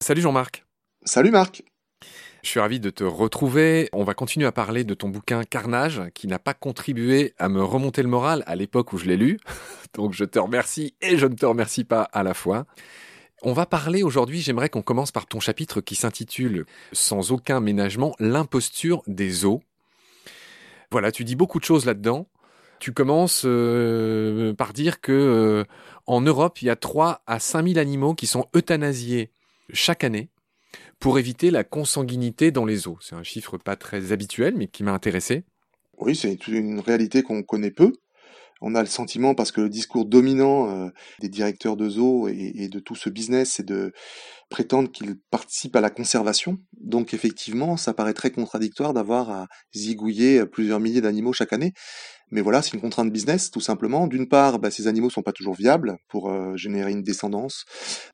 Salut 0.00 0.20
Jean-Marc. 0.20 0.64
Salut 1.04 1.30
Marc. 1.30 1.62
Je 2.42 2.48
suis 2.48 2.58
ravi 2.58 2.80
de 2.80 2.90
te 2.90 3.04
retrouver. 3.04 3.88
On 3.92 4.02
va 4.02 4.14
continuer 4.14 4.46
à 4.46 4.52
parler 4.52 4.82
de 4.82 4.94
ton 4.94 5.08
bouquin 5.08 5.44
Carnage, 5.44 6.02
qui 6.12 6.26
n'a 6.26 6.40
pas 6.40 6.54
contribué 6.54 7.34
à 7.38 7.48
me 7.48 7.62
remonter 7.62 8.02
le 8.02 8.08
moral 8.08 8.42
à 8.46 8.56
l'époque 8.56 8.92
où 8.92 8.98
je 8.98 9.04
l'ai 9.04 9.16
lu. 9.16 9.38
Donc 9.94 10.12
je 10.12 10.24
te 10.24 10.40
remercie 10.40 10.96
et 11.00 11.16
je 11.18 11.26
ne 11.26 11.34
te 11.34 11.46
remercie 11.46 11.84
pas 11.84 12.02
à 12.02 12.24
la 12.24 12.34
fois. 12.34 12.66
On 13.44 13.52
va 13.52 13.64
parler 13.64 14.02
aujourd'hui, 14.02 14.40
j'aimerais 14.40 14.68
qu'on 14.68 14.82
commence 14.82 15.12
par 15.12 15.26
ton 15.26 15.38
chapitre 15.38 15.80
qui 15.80 15.94
s'intitule 15.94 16.64
Sans 16.92 17.30
aucun 17.30 17.60
ménagement, 17.60 18.14
l'imposture 18.18 19.02
des 19.06 19.44
eaux. 19.44 19.62
Voilà, 20.90 21.12
tu 21.12 21.22
dis 21.22 21.36
beaucoup 21.36 21.60
de 21.60 21.64
choses 21.64 21.86
là-dedans. 21.86 22.28
Tu 22.80 22.92
commences 22.92 23.42
euh, 23.44 24.52
par 24.54 24.72
dire 24.72 25.00
que 25.00 25.12
euh, 25.12 25.64
en 26.06 26.20
Europe, 26.20 26.62
il 26.62 26.66
y 26.66 26.70
a 26.70 26.76
3 26.76 27.22
à 27.26 27.38
5 27.38 27.66
000 27.66 27.78
animaux 27.78 28.14
qui 28.14 28.26
sont 28.26 28.46
euthanasiés 28.54 29.30
chaque 29.72 30.04
année 30.04 30.30
pour 30.98 31.18
éviter 31.18 31.50
la 31.50 31.64
consanguinité 31.64 32.50
dans 32.50 32.64
les 32.64 32.88
eaux. 32.88 32.98
C'est 33.00 33.14
un 33.14 33.22
chiffre 33.22 33.58
pas 33.58 33.76
très 33.76 34.12
habituel, 34.12 34.54
mais 34.56 34.68
qui 34.68 34.82
m'a 34.82 34.92
intéressé. 34.92 35.44
Oui, 35.98 36.16
c'est 36.16 36.48
une 36.48 36.80
réalité 36.80 37.22
qu'on 37.22 37.42
connaît 37.42 37.70
peu. 37.70 37.92
On 38.64 38.76
a 38.76 38.80
le 38.80 38.86
sentiment, 38.86 39.34
parce 39.34 39.50
que 39.50 39.60
le 39.60 39.68
discours 39.68 40.04
dominant 40.04 40.70
euh, 40.70 40.88
des 41.20 41.28
directeurs 41.28 41.76
de 41.76 41.88
zoos 41.88 42.28
et, 42.28 42.68
de 42.68 42.78
tout 42.78 42.94
ce 42.94 43.10
business, 43.10 43.54
c'est 43.56 43.66
de 43.66 43.92
prétendre 44.48 44.90
qu'ils 44.90 45.16
participent 45.30 45.74
à 45.74 45.80
la 45.80 45.90
conservation. 45.90 46.58
Donc 46.80 47.12
effectivement, 47.12 47.76
ça 47.76 47.92
paraît 47.92 48.14
très 48.14 48.30
contradictoire 48.30 48.94
d'avoir 48.94 49.30
à 49.30 49.46
zigouiller 49.74 50.46
plusieurs 50.46 50.78
milliers 50.78 51.00
d'animaux 51.00 51.32
chaque 51.32 51.52
année. 51.52 51.72
Mais 52.32 52.40
voilà, 52.40 52.62
c'est 52.62 52.72
une 52.72 52.80
contrainte 52.80 53.12
business, 53.12 53.50
tout 53.50 53.60
simplement. 53.60 54.06
D'une 54.06 54.26
part, 54.26 54.58
bah, 54.58 54.70
ces 54.70 54.88
animaux 54.88 55.10
sont 55.10 55.22
pas 55.22 55.32
toujours 55.32 55.54
viables 55.54 55.98
pour 56.08 56.30
euh, 56.30 56.56
générer 56.56 56.90
une 56.90 57.02
descendance, 57.02 57.66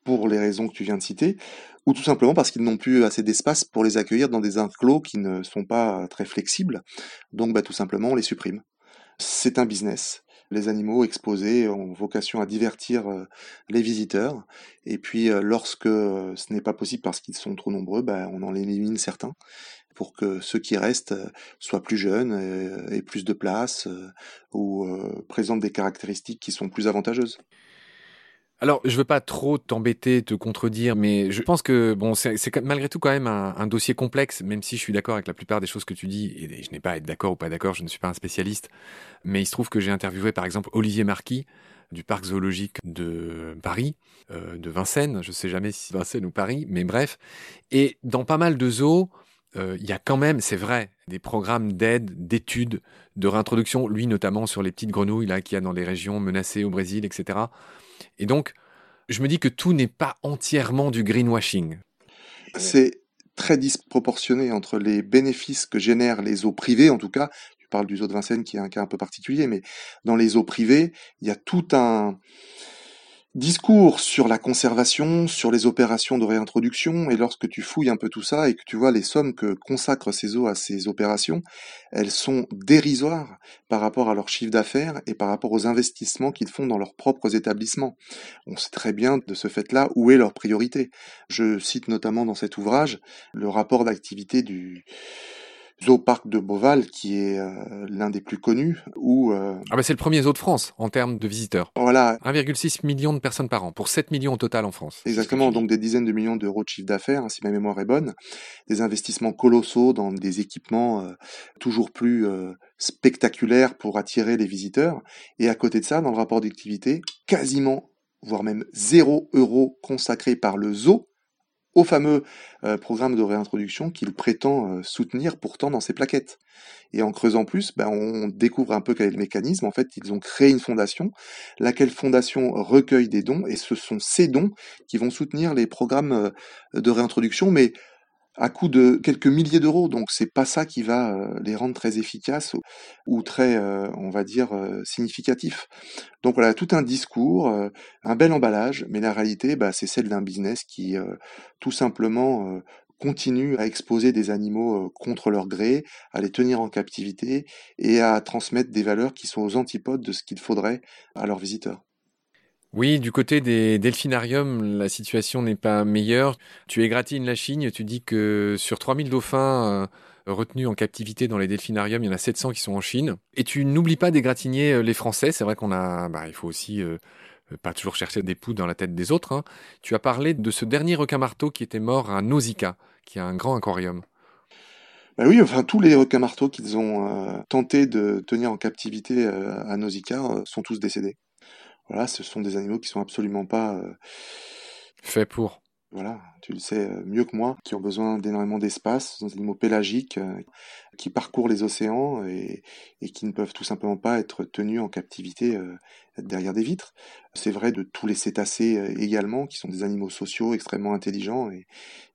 pour 0.03 0.27
les 0.27 0.37
raisons 0.37 0.67
que 0.67 0.73
tu 0.73 0.83
viens 0.83 0.97
de 0.97 1.01
citer, 1.01 1.37
ou 1.85 1.93
tout 1.93 2.03
simplement 2.03 2.33
parce 2.33 2.51
qu'ils 2.51 2.63
n'ont 2.63 2.77
plus 2.77 3.05
assez 3.05 3.23
d'espace 3.23 3.63
pour 3.63 3.83
les 3.83 3.97
accueillir 3.97 4.27
dans 4.27 4.41
des 4.41 4.57
enclos 4.57 4.99
qui 4.99 5.17
ne 5.17 5.41
sont 5.41 5.63
pas 5.63 6.05
très 6.09 6.25
flexibles. 6.25 6.81
Donc, 7.31 7.53
bah, 7.53 7.61
tout 7.61 7.73
simplement, 7.73 8.09
on 8.09 8.15
les 8.15 8.21
supprime. 8.21 8.61
C'est 9.17 9.57
un 9.57 9.65
business. 9.65 10.21
Les 10.51 10.67
animaux 10.67 11.03
exposés 11.03 11.67
ont 11.67 11.93
vocation 11.93 12.41
à 12.41 12.45
divertir 12.45 13.07
euh, 13.09 13.25
les 13.69 13.81
visiteurs. 13.81 14.45
Et 14.85 14.97
puis, 14.97 15.29
euh, 15.29 15.41
lorsque 15.41 15.87
ce 15.87 16.53
n'est 16.53 16.61
pas 16.61 16.73
possible 16.73 17.01
parce 17.01 17.19
qu'ils 17.19 17.37
sont 17.37 17.55
trop 17.55 17.71
nombreux, 17.71 18.01
bah, 18.01 18.27
on 18.31 18.41
en 18.43 18.55
élimine 18.55 18.97
certains 18.97 19.33
pour 19.99 20.13
que 20.13 20.39
ceux 20.39 20.59
qui 20.59 20.77
restent 20.77 21.11
euh, 21.11 21.27
soient 21.59 21.83
plus 21.83 21.97
jeunes 21.97 22.31
et, 22.31 22.95
aient 22.95 23.01
plus 23.01 23.25
de 23.25 23.33
place 23.33 23.85
euh, 23.85 24.07
ou 24.53 24.85
euh, 24.85 25.25
présentent 25.27 25.59
des 25.59 25.73
caractéristiques 25.73 26.39
qui 26.39 26.53
sont 26.53 26.69
plus 26.69 26.87
avantageuses. 26.87 27.37
Alors, 28.61 28.81
je 28.83 28.97
veux 28.97 29.05
pas 29.05 29.21
trop 29.21 29.57
t'embêter, 29.57 30.21
te 30.21 30.33
contredire, 30.33 30.97
mais 30.97 31.31
je 31.31 31.41
pense 31.41 31.61
que 31.61 31.93
bon, 31.93 32.13
c'est 32.13 32.55
malgré 32.61 32.89
tout 32.89 32.99
quand 32.99 33.09
même 33.09 33.27
un, 33.27 33.67
dossier 33.67 33.93
complexe, 33.93 34.41
même 34.41 34.61
si 34.61 34.75
je 34.75 34.81
suis 34.81 34.91
d'accord 34.91 35.15
avec 35.15 35.27
la 35.27 35.33
plupart 35.33 35.61
des 35.61 35.67
choses 35.67 35.85
que 35.85 35.93
tu 35.93 36.07
dis, 36.07 36.33
et 36.37 36.61
je 36.61 36.71
n'ai 36.71 36.81
pas 36.81 36.91
à 36.91 36.97
être 36.97 37.05
d'accord 37.05 37.31
ou 37.31 37.35
pas 37.37 37.47
d'accord, 37.49 37.73
je 37.73 37.83
ne 37.83 37.87
suis 37.87 37.99
pas 37.99 38.09
un 38.09 38.13
spécialiste, 38.13 38.69
mais 39.23 39.41
il 39.41 39.45
se 39.45 39.51
trouve 39.51 39.69
que 39.69 39.79
j'ai 39.79 39.91
interviewé 39.91 40.33
par 40.33 40.43
exemple 40.43 40.69
Olivier 40.73 41.05
Marquis 41.05 41.45
du 41.93 42.03
parc 42.03 42.25
zoologique 42.25 42.77
de 42.83 43.57
Paris, 43.63 43.95
de 44.29 44.69
Vincennes, 44.69 45.23
je 45.23 45.31
sais 45.31 45.47
jamais 45.47 45.71
si 45.71 45.93
Vincennes 45.93 46.25
ou 46.25 46.31
Paris, 46.31 46.65
mais 46.69 46.83
bref, 46.83 47.17
et 47.71 47.97
dans 48.03 48.25
pas 48.25 48.37
mal 48.37 48.57
de 48.57 48.69
zoos, 48.69 49.09
euh, 49.55 49.77
il 49.79 49.87
y 49.87 49.93
a 49.93 49.99
quand 49.99 50.17
même, 50.17 50.41
c'est 50.41 50.55
vrai, 50.55 50.91
des 51.07 51.19
programmes 51.19 51.73
d'aide, 51.73 52.27
d'études, 52.27 52.81
de 53.15 53.27
réintroduction, 53.27 53.87
lui 53.87 54.05
notamment 54.05 54.45
sur 54.45 54.61
les 54.61 54.71
petites 54.71 54.91
grenouilles 54.91 55.25
là 55.25 55.41
qu'il 55.41 55.55
y 55.55 55.57
a 55.57 55.61
dans 55.61 55.71
les 55.71 55.83
régions 55.83 56.19
menacées 56.19 56.63
au 56.63 56.69
Brésil, 56.69 57.05
etc. 57.05 57.39
Et 58.17 58.25
donc, 58.25 58.53
je 59.09 59.21
me 59.21 59.27
dis 59.27 59.39
que 59.39 59.47
tout 59.47 59.73
n'est 59.73 59.87
pas 59.87 60.17
entièrement 60.23 60.91
du 60.91 61.03
greenwashing. 61.03 61.79
C'est 62.55 63.01
très 63.35 63.57
disproportionné 63.57 64.51
entre 64.51 64.77
les 64.77 65.01
bénéfices 65.01 65.65
que 65.65 65.79
génèrent 65.79 66.21
les 66.21 66.45
eaux 66.45 66.51
privées, 66.51 66.89
en 66.89 66.97
tout 66.97 67.09
cas. 67.09 67.29
Tu 67.57 67.67
parles 67.67 67.85
du 67.85 67.97
zoo 67.97 68.07
de 68.07 68.13
Vincennes 68.13 68.43
qui 68.43 68.57
est 68.57 68.59
un 68.59 68.69
cas 68.69 68.81
un 68.81 68.87
peu 68.87 68.97
particulier, 68.97 69.47
mais 69.47 69.61
dans 70.03 70.15
les 70.15 70.35
eaux 70.35 70.43
privées, 70.43 70.91
il 71.21 71.27
y 71.27 71.31
a 71.31 71.35
tout 71.35 71.67
un 71.71 72.19
Discours 73.35 73.99
sur 73.99 74.27
la 74.27 74.39
conservation, 74.39 75.27
sur 75.27 75.51
les 75.51 75.67
opérations 75.67 76.17
de 76.17 76.25
réintroduction, 76.25 77.11
et 77.11 77.15
lorsque 77.15 77.47
tu 77.47 77.61
fouilles 77.61 77.91
un 77.91 77.95
peu 77.95 78.09
tout 78.09 78.23
ça 78.23 78.49
et 78.49 78.55
que 78.55 78.63
tu 78.65 78.75
vois 78.75 78.91
les 78.91 79.03
sommes 79.03 79.35
que 79.35 79.53
consacrent 79.53 80.11
ces 80.11 80.35
eaux 80.35 80.47
à 80.47 80.55
ces 80.55 80.87
opérations, 80.87 81.43
elles 81.91 82.09
sont 82.09 82.47
dérisoires 82.51 83.37
par 83.67 83.81
rapport 83.81 84.09
à 84.09 84.15
leur 84.15 84.29
chiffre 84.29 84.49
d'affaires 84.49 84.99
et 85.05 85.13
par 85.13 85.27
rapport 85.27 85.51
aux 85.51 85.67
investissements 85.67 86.31
qu'ils 86.31 86.49
font 86.49 86.65
dans 86.65 86.79
leurs 86.79 86.95
propres 86.95 87.35
établissements. 87.35 87.95
On 88.47 88.57
sait 88.57 88.71
très 88.71 88.93
bien 88.93 89.19
de 89.19 89.33
ce 89.35 89.47
fait-là 89.47 89.89
où 89.95 90.09
est 90.09 90.17
leur 90.17 90.33
priorité. 90.33 90.89
Je 91.29 91.59
cite 91.59 91.87
notamment 91.87 92.25
dans 92.25 92.33
cet 92.33 92.57
ouvrage 92.57 92.99
le 93.33 93.47
rapport 93.47 93.83
d'activité 93.83 94.41
du 94.41 94.85
Parc 95.97 96.27
de 96.27 96.39
Beauval, 96.39 96.87
qui 96.87 97.17
est 97.17 97.39
euh, 97.39 97.85
l'un 97.89 98.09
des 98.09 98.21
plus 98.21 98.37
connus, 98.37 98.79
où... 98.95 99.31
Euh, 99.31 99.55
ah 99.71 99.75
bah 99.75 99.83
c'est 99.83 99.93
le 99.93 99.97
premier 99.97 100.21
zoo 100.21 100.33
de 100.33 100.37
France 100.37 100.73
en 100.77 100.89
termes 100.89 101.17
de 101.17 101.27
visiteurs. 101.27 101.71
Voilà. 101.75 102.17
1,6 102.23 102.85
million 102.85 103.13
de 103.13 103.19
personnes 103.19 103.49
par 103.49 103.63
an, 103.63 103.71
pour 103.71 103.87
7 103.87 104.11
millions 104.11 104.33
au 104.33 104.37
total 104.37 104.65
en 104.65 104.71
France. 104.71 105.01
Exactement, 105.05 105.51
donc 105.51 105.67
des 105.67 105.77
dizaines 105.77 106.05
de 106.05 106.11
millions 106.11 106.35
d'euros 106.35 106.63
de 106.63 106.69
chiffre 106.69 106.87
d'affaires, 106.87 107.23
hein, 107.23 107.29
si 107.29 107.41
ma 107.43 107.51
mémoire 107.51 107.79
est 107.79 107.85
bonne, 107.85 108.13
des 108.67 108.81
investissements 108.81 109.33
colossaux 109.33 109.93
dans 109.93 110.11
des 110.11 110.39
équipements 110.39 111.01
euh, 111.01 111.11
toujours 111.59 111.91
plus 111.91 112.25
spectaculaires 112.77 113.77
pour 113.77 113.97
attirer 113.97 114.37
les 114.37 114.45
visiteurs, 114.45 115.01
et 115.39 115.49
à 115.49 115.55
côté 115.55 115.79
de 115.79 115.85
ça, 115.85 116.01
dans 116.01 116.11
le 116.11 116.17
rapport 116.17 116.41
d'activité, 116.41 117.01
quasiment, 117.27 117.89
voire 118.21 118.43
même 118.43 118.65
zéro 118.73 119.29
euro 119.33 119.77
consacré 119.81 120.35
par 120.35 120.57
le 120.57 120.73
zoo 120.73 121.08
au 121.79 121.83
fameux 121.85 122.23
euh, 122.65 122.77
programme 122.77 123.15
de 123.15 123.21
réintroduction 123.21 123.89
qu'il 123.89 124.13
prétend 124.13 124.77
euh, 124.77 124.83
soutenir 124.83 125.37
pourtant 125.37 125.71
dans 125.71 125.79
ses 125.79 125.93
plaquettes. 125.93 126.37
Et 126.91 127.01
en 127.01 127.11
creusant 127.11 127.45
plus, 127.45 127.71
ben, 127.77 127.87
on 127.87 128.27
découvre 128.27 128.73
un 128.73 128.81
peu 128.81 128.93
quel 128.93 129.07
est 129.07 129.11
le 129.11 129.17
mécanisme. 129.17 129.65
En 129.65 129.71
fait, 129.71 129.87
ils 129.95 130.11
ont 130.11 130.19
créé 130.19 130.49
une 130.49 130.59
fondation, 130.59 131.11
laquelle 131.59 131.89
fondation 131.89 132.51
recueille 132.51 133.07
des 133.07 133.23
dons, 133.23 133.45
et 133.47 133.55
ce 133.55 133.75
sont 133.75 133.99
ces 133.99 134.27
dons 134.27 134.49
qui 134.87 134.97
vont 134.97 135.09
soutenir 135.09 135.53
les 135.53 135.67
programmes 135.67 136.11
euh, 136.11 136.79
de 136.79 136.91
réintroduction, 136.91 137.49
mais 137.49 137.71
à 138.39 138.49
coût 138.49 138.69
de 138.69 138.95
quelques 138.95 139.27
milliers 139.27 139.59
d'euros. 139.59 139.89
Donc 139.89 140.09
c'est 140.09 140.33
pas 140.33 140.45
ça 140.45 140.65
qui 140.65 140.81
va 140.81 141.13
euh, 141.13 141.39
les 141.43 141.55
rendre 141.55 141.75
très 141.75 141.99
efficaces 141.99 142.55
ou, 143.05 143.21
très, 143.21 143.57
euh, 143.57 143.89
on 143.97 144.09
va 144.09 144.23
dire, 144.23 144.53
euh, 144.53 144.81
significatifs. 144.85 145.67
Donc 146.23 146.35
voilà, 146.35 146.53
tout 146.53 146.69
un 146.71 146.81
discours, 146.81 147.53
un 148.03 148.15
bel 148.15 148.33
emballage, 148.33 148.85
mais 148.89 148.99
la 148.99 149.13
réalité, 149.13 149.55
bah, 149.55 149.71
c'est 149.71 149.87
celle 149.87 150.09
d'un 150.09 150.21
business 150.21 150.63
qui 150.63 150.95
tout 151.59 151.71
simplement 151.71 152.59
continue 152.97 153.57
à 153.57 153.65
exposer 153.65 154.11
des 154.11 154.29
animaux 154.29 154.89
contre 154.95 155.31
leur 155.31 155.47
gré, 155.47 155.85
à 156.11 156.21
les 156.21 156.31
tenir 156.31 156.59
en 156.59 156.69
captivité 156.69 157.45
et 157.77 158.01
à 158.01 158.19
transmettre 158.21 158.71
des 158.71 158.83
valeurs 158.83 159.13
qui 159.13 159.27
sont 159.27 159.41
aux 159.41 159.55
antipodes 159.55 160.01
de 160.01 160.11
ce 160.11 160.23
qu'il 160.23 160.39
faudrait 160.39 160.81
à 161.15 161.25
leurs 161.25 161.39
visiteurs. 161.39 161.88
Oui, 162.73 162.99
du 162.99 163.11
côté 163.11 163.41
des 163.41 163.79
delphinariums, 163.79 164.77
la 164.77 164.89
situation 164.89 165.41
n'est 165.41 165.55
pas 165.55 165.83
meilleure. 165.85 166.37
Tu 166.67 166.83
égratines 166.83 167.25
la 167.25 167.33
Chine, 167.33 167.71
tu 167.71 167.83
dis 167.83 168.03
que 168.03 168.55
sur 168.59 168.77
3000 168.77 169.09
dauphins 169.09 169.87
euh, 170.27 170.31
retenus 170.31 170.67
en 170.67 170.75
captivité 170.75 171.27
dans 171.27 171.39
les 171.39 171.47
delphinariums, 171.47 172.03
il 172.03 172.05
y 172.05 172.09
en 172.09 172.13
a 172.13 172.19
700 172.19 172.51
qui 172.51 172.61
sont 172.61 172.73
en 172.73 172.81
Chine. 172.81 173.15
Et 173.33 173.43
tu 173.43 173.65
n'oublies 173.65 173.95
pas 173.95 174.11
d'égratigner 174.11 174.73
euh, 174.73 174.81
les 174.83 174.93
Français. 174.93 175.31
C'est 175.31 175.43
vrai 175.43 175.55
qu'on 175.55 175.71
a, 175.71 176.09
bah, 176.09 176.27
il 176.27 176.33
faut 176.35 176.47
aussi 176.47 176.79
euh, 176.83 176.97
pas 177.63 177.73
toujours 177.73 177.95
chercher 177.95 178.21
des 178.21 178.35
poux 178.35 178.53
dans 178.53 178.67
la 178.67 178.75
tête 178.75 178.93
des 178.93 179.11
autres. 179.11 179.31
Hein. 179.31 179.43
Tu 179.81 179.95
as 179.95 179.99
parlé 179.99 180.35
de 180.35 180.51
ce 180.51 180.63
dernier 180.63 180.93
requin-marteau 180.93 181.49
qui 181.49 181.63
était 181.63 181.79
mort 181.79 182.11
à 182.11 182.21
Nausicaa, 182.21 182.77
qui 183.03 183.17
est 183.17 183.21
un 183.21 183.35
grand 183.35 183.55
aquarium. 183.55 184.03
Bah 185.17 185.23
oui, 185.27 185.41
enfin 185.41 185.63
tous 185.63 185.79
les 185.79 185.95
requins-marteaux 185.95 186.49
qu'ils 186.49 186.77
ont 186.77 187.43
tenté 187.49 187.87
de 187.87 188.23
tenir 188.25 188.51
en 188.51 188.57
captivité 188.57 189.25
à 189.25 189.75
Nausicaa 189.75 190.43
sont 190.45 190.61
tous 190.61 190.79
décédés. 190.79 191.17
Voilà, 191.89 192.07
ce 192.07 192.23
sont 192.23 192.41
des 192.41 192.55
animaux 192.55 192.79
qui 192.79 192.89
sont 192.89 193.01
absolument 193.01 193.45
pas 193.45 193.75
euh, 193.75 193.93
faits 195.01 195.29
pour. 195.29 195.61
Voilà, 195.91 196.21
tu 196.43 196.53
le 196.53 196.59
sais 196.59 196.87
euh, 196.87 197.01
mieux 197.03 197.25
que 197.25 197.35
moi, 197.35 197.57
qui 197.63 197.73
ont 197.73 197.79
besoin 197.79 198.19
d'énormément 198.19 198.59
d'espace, 198.59 199.13
ce 199.13 199.17
sont 199.17 199.25
des 199.25 199.33
animaux 199.33 199.55
pélagiques 199.55 200.19
euh, 200.19 200.39
qui 200.99 201.09
parcourent 201.09 201.49
les 201.49 201.63
océans 201.63 202.23
et, 202.25 202.61
qui 203.11 203.25
ne 203.25 203.31
peuvent 203.31 203.53
tout 203.53 203.63
simplement 203.63 203.97
pas 203.97 204.19
être 204.19 204.43
tenus 204.43 204.81
en 204.81 204.87
captivité 204.87 205.57
derrière 206.17 206.53
des 206.53 206.61
vitres. 206.61 206.93
C'est 207.33 207.49
vrai 207.49 207.71
de 207.71 207.81
tous 207.81 208.05
les 208.05 208.13
cétacés 208.13 208.93
également, 208.97 209.47
qui 209.47 209.57
sont 209.57 209.69
des 209.69 209.81
animaux 209.81 210.09
sociaux 210.09 210.53
extrêmement 210.53 210.93
intelligents 210.93 211.49
et, 211.49 211.65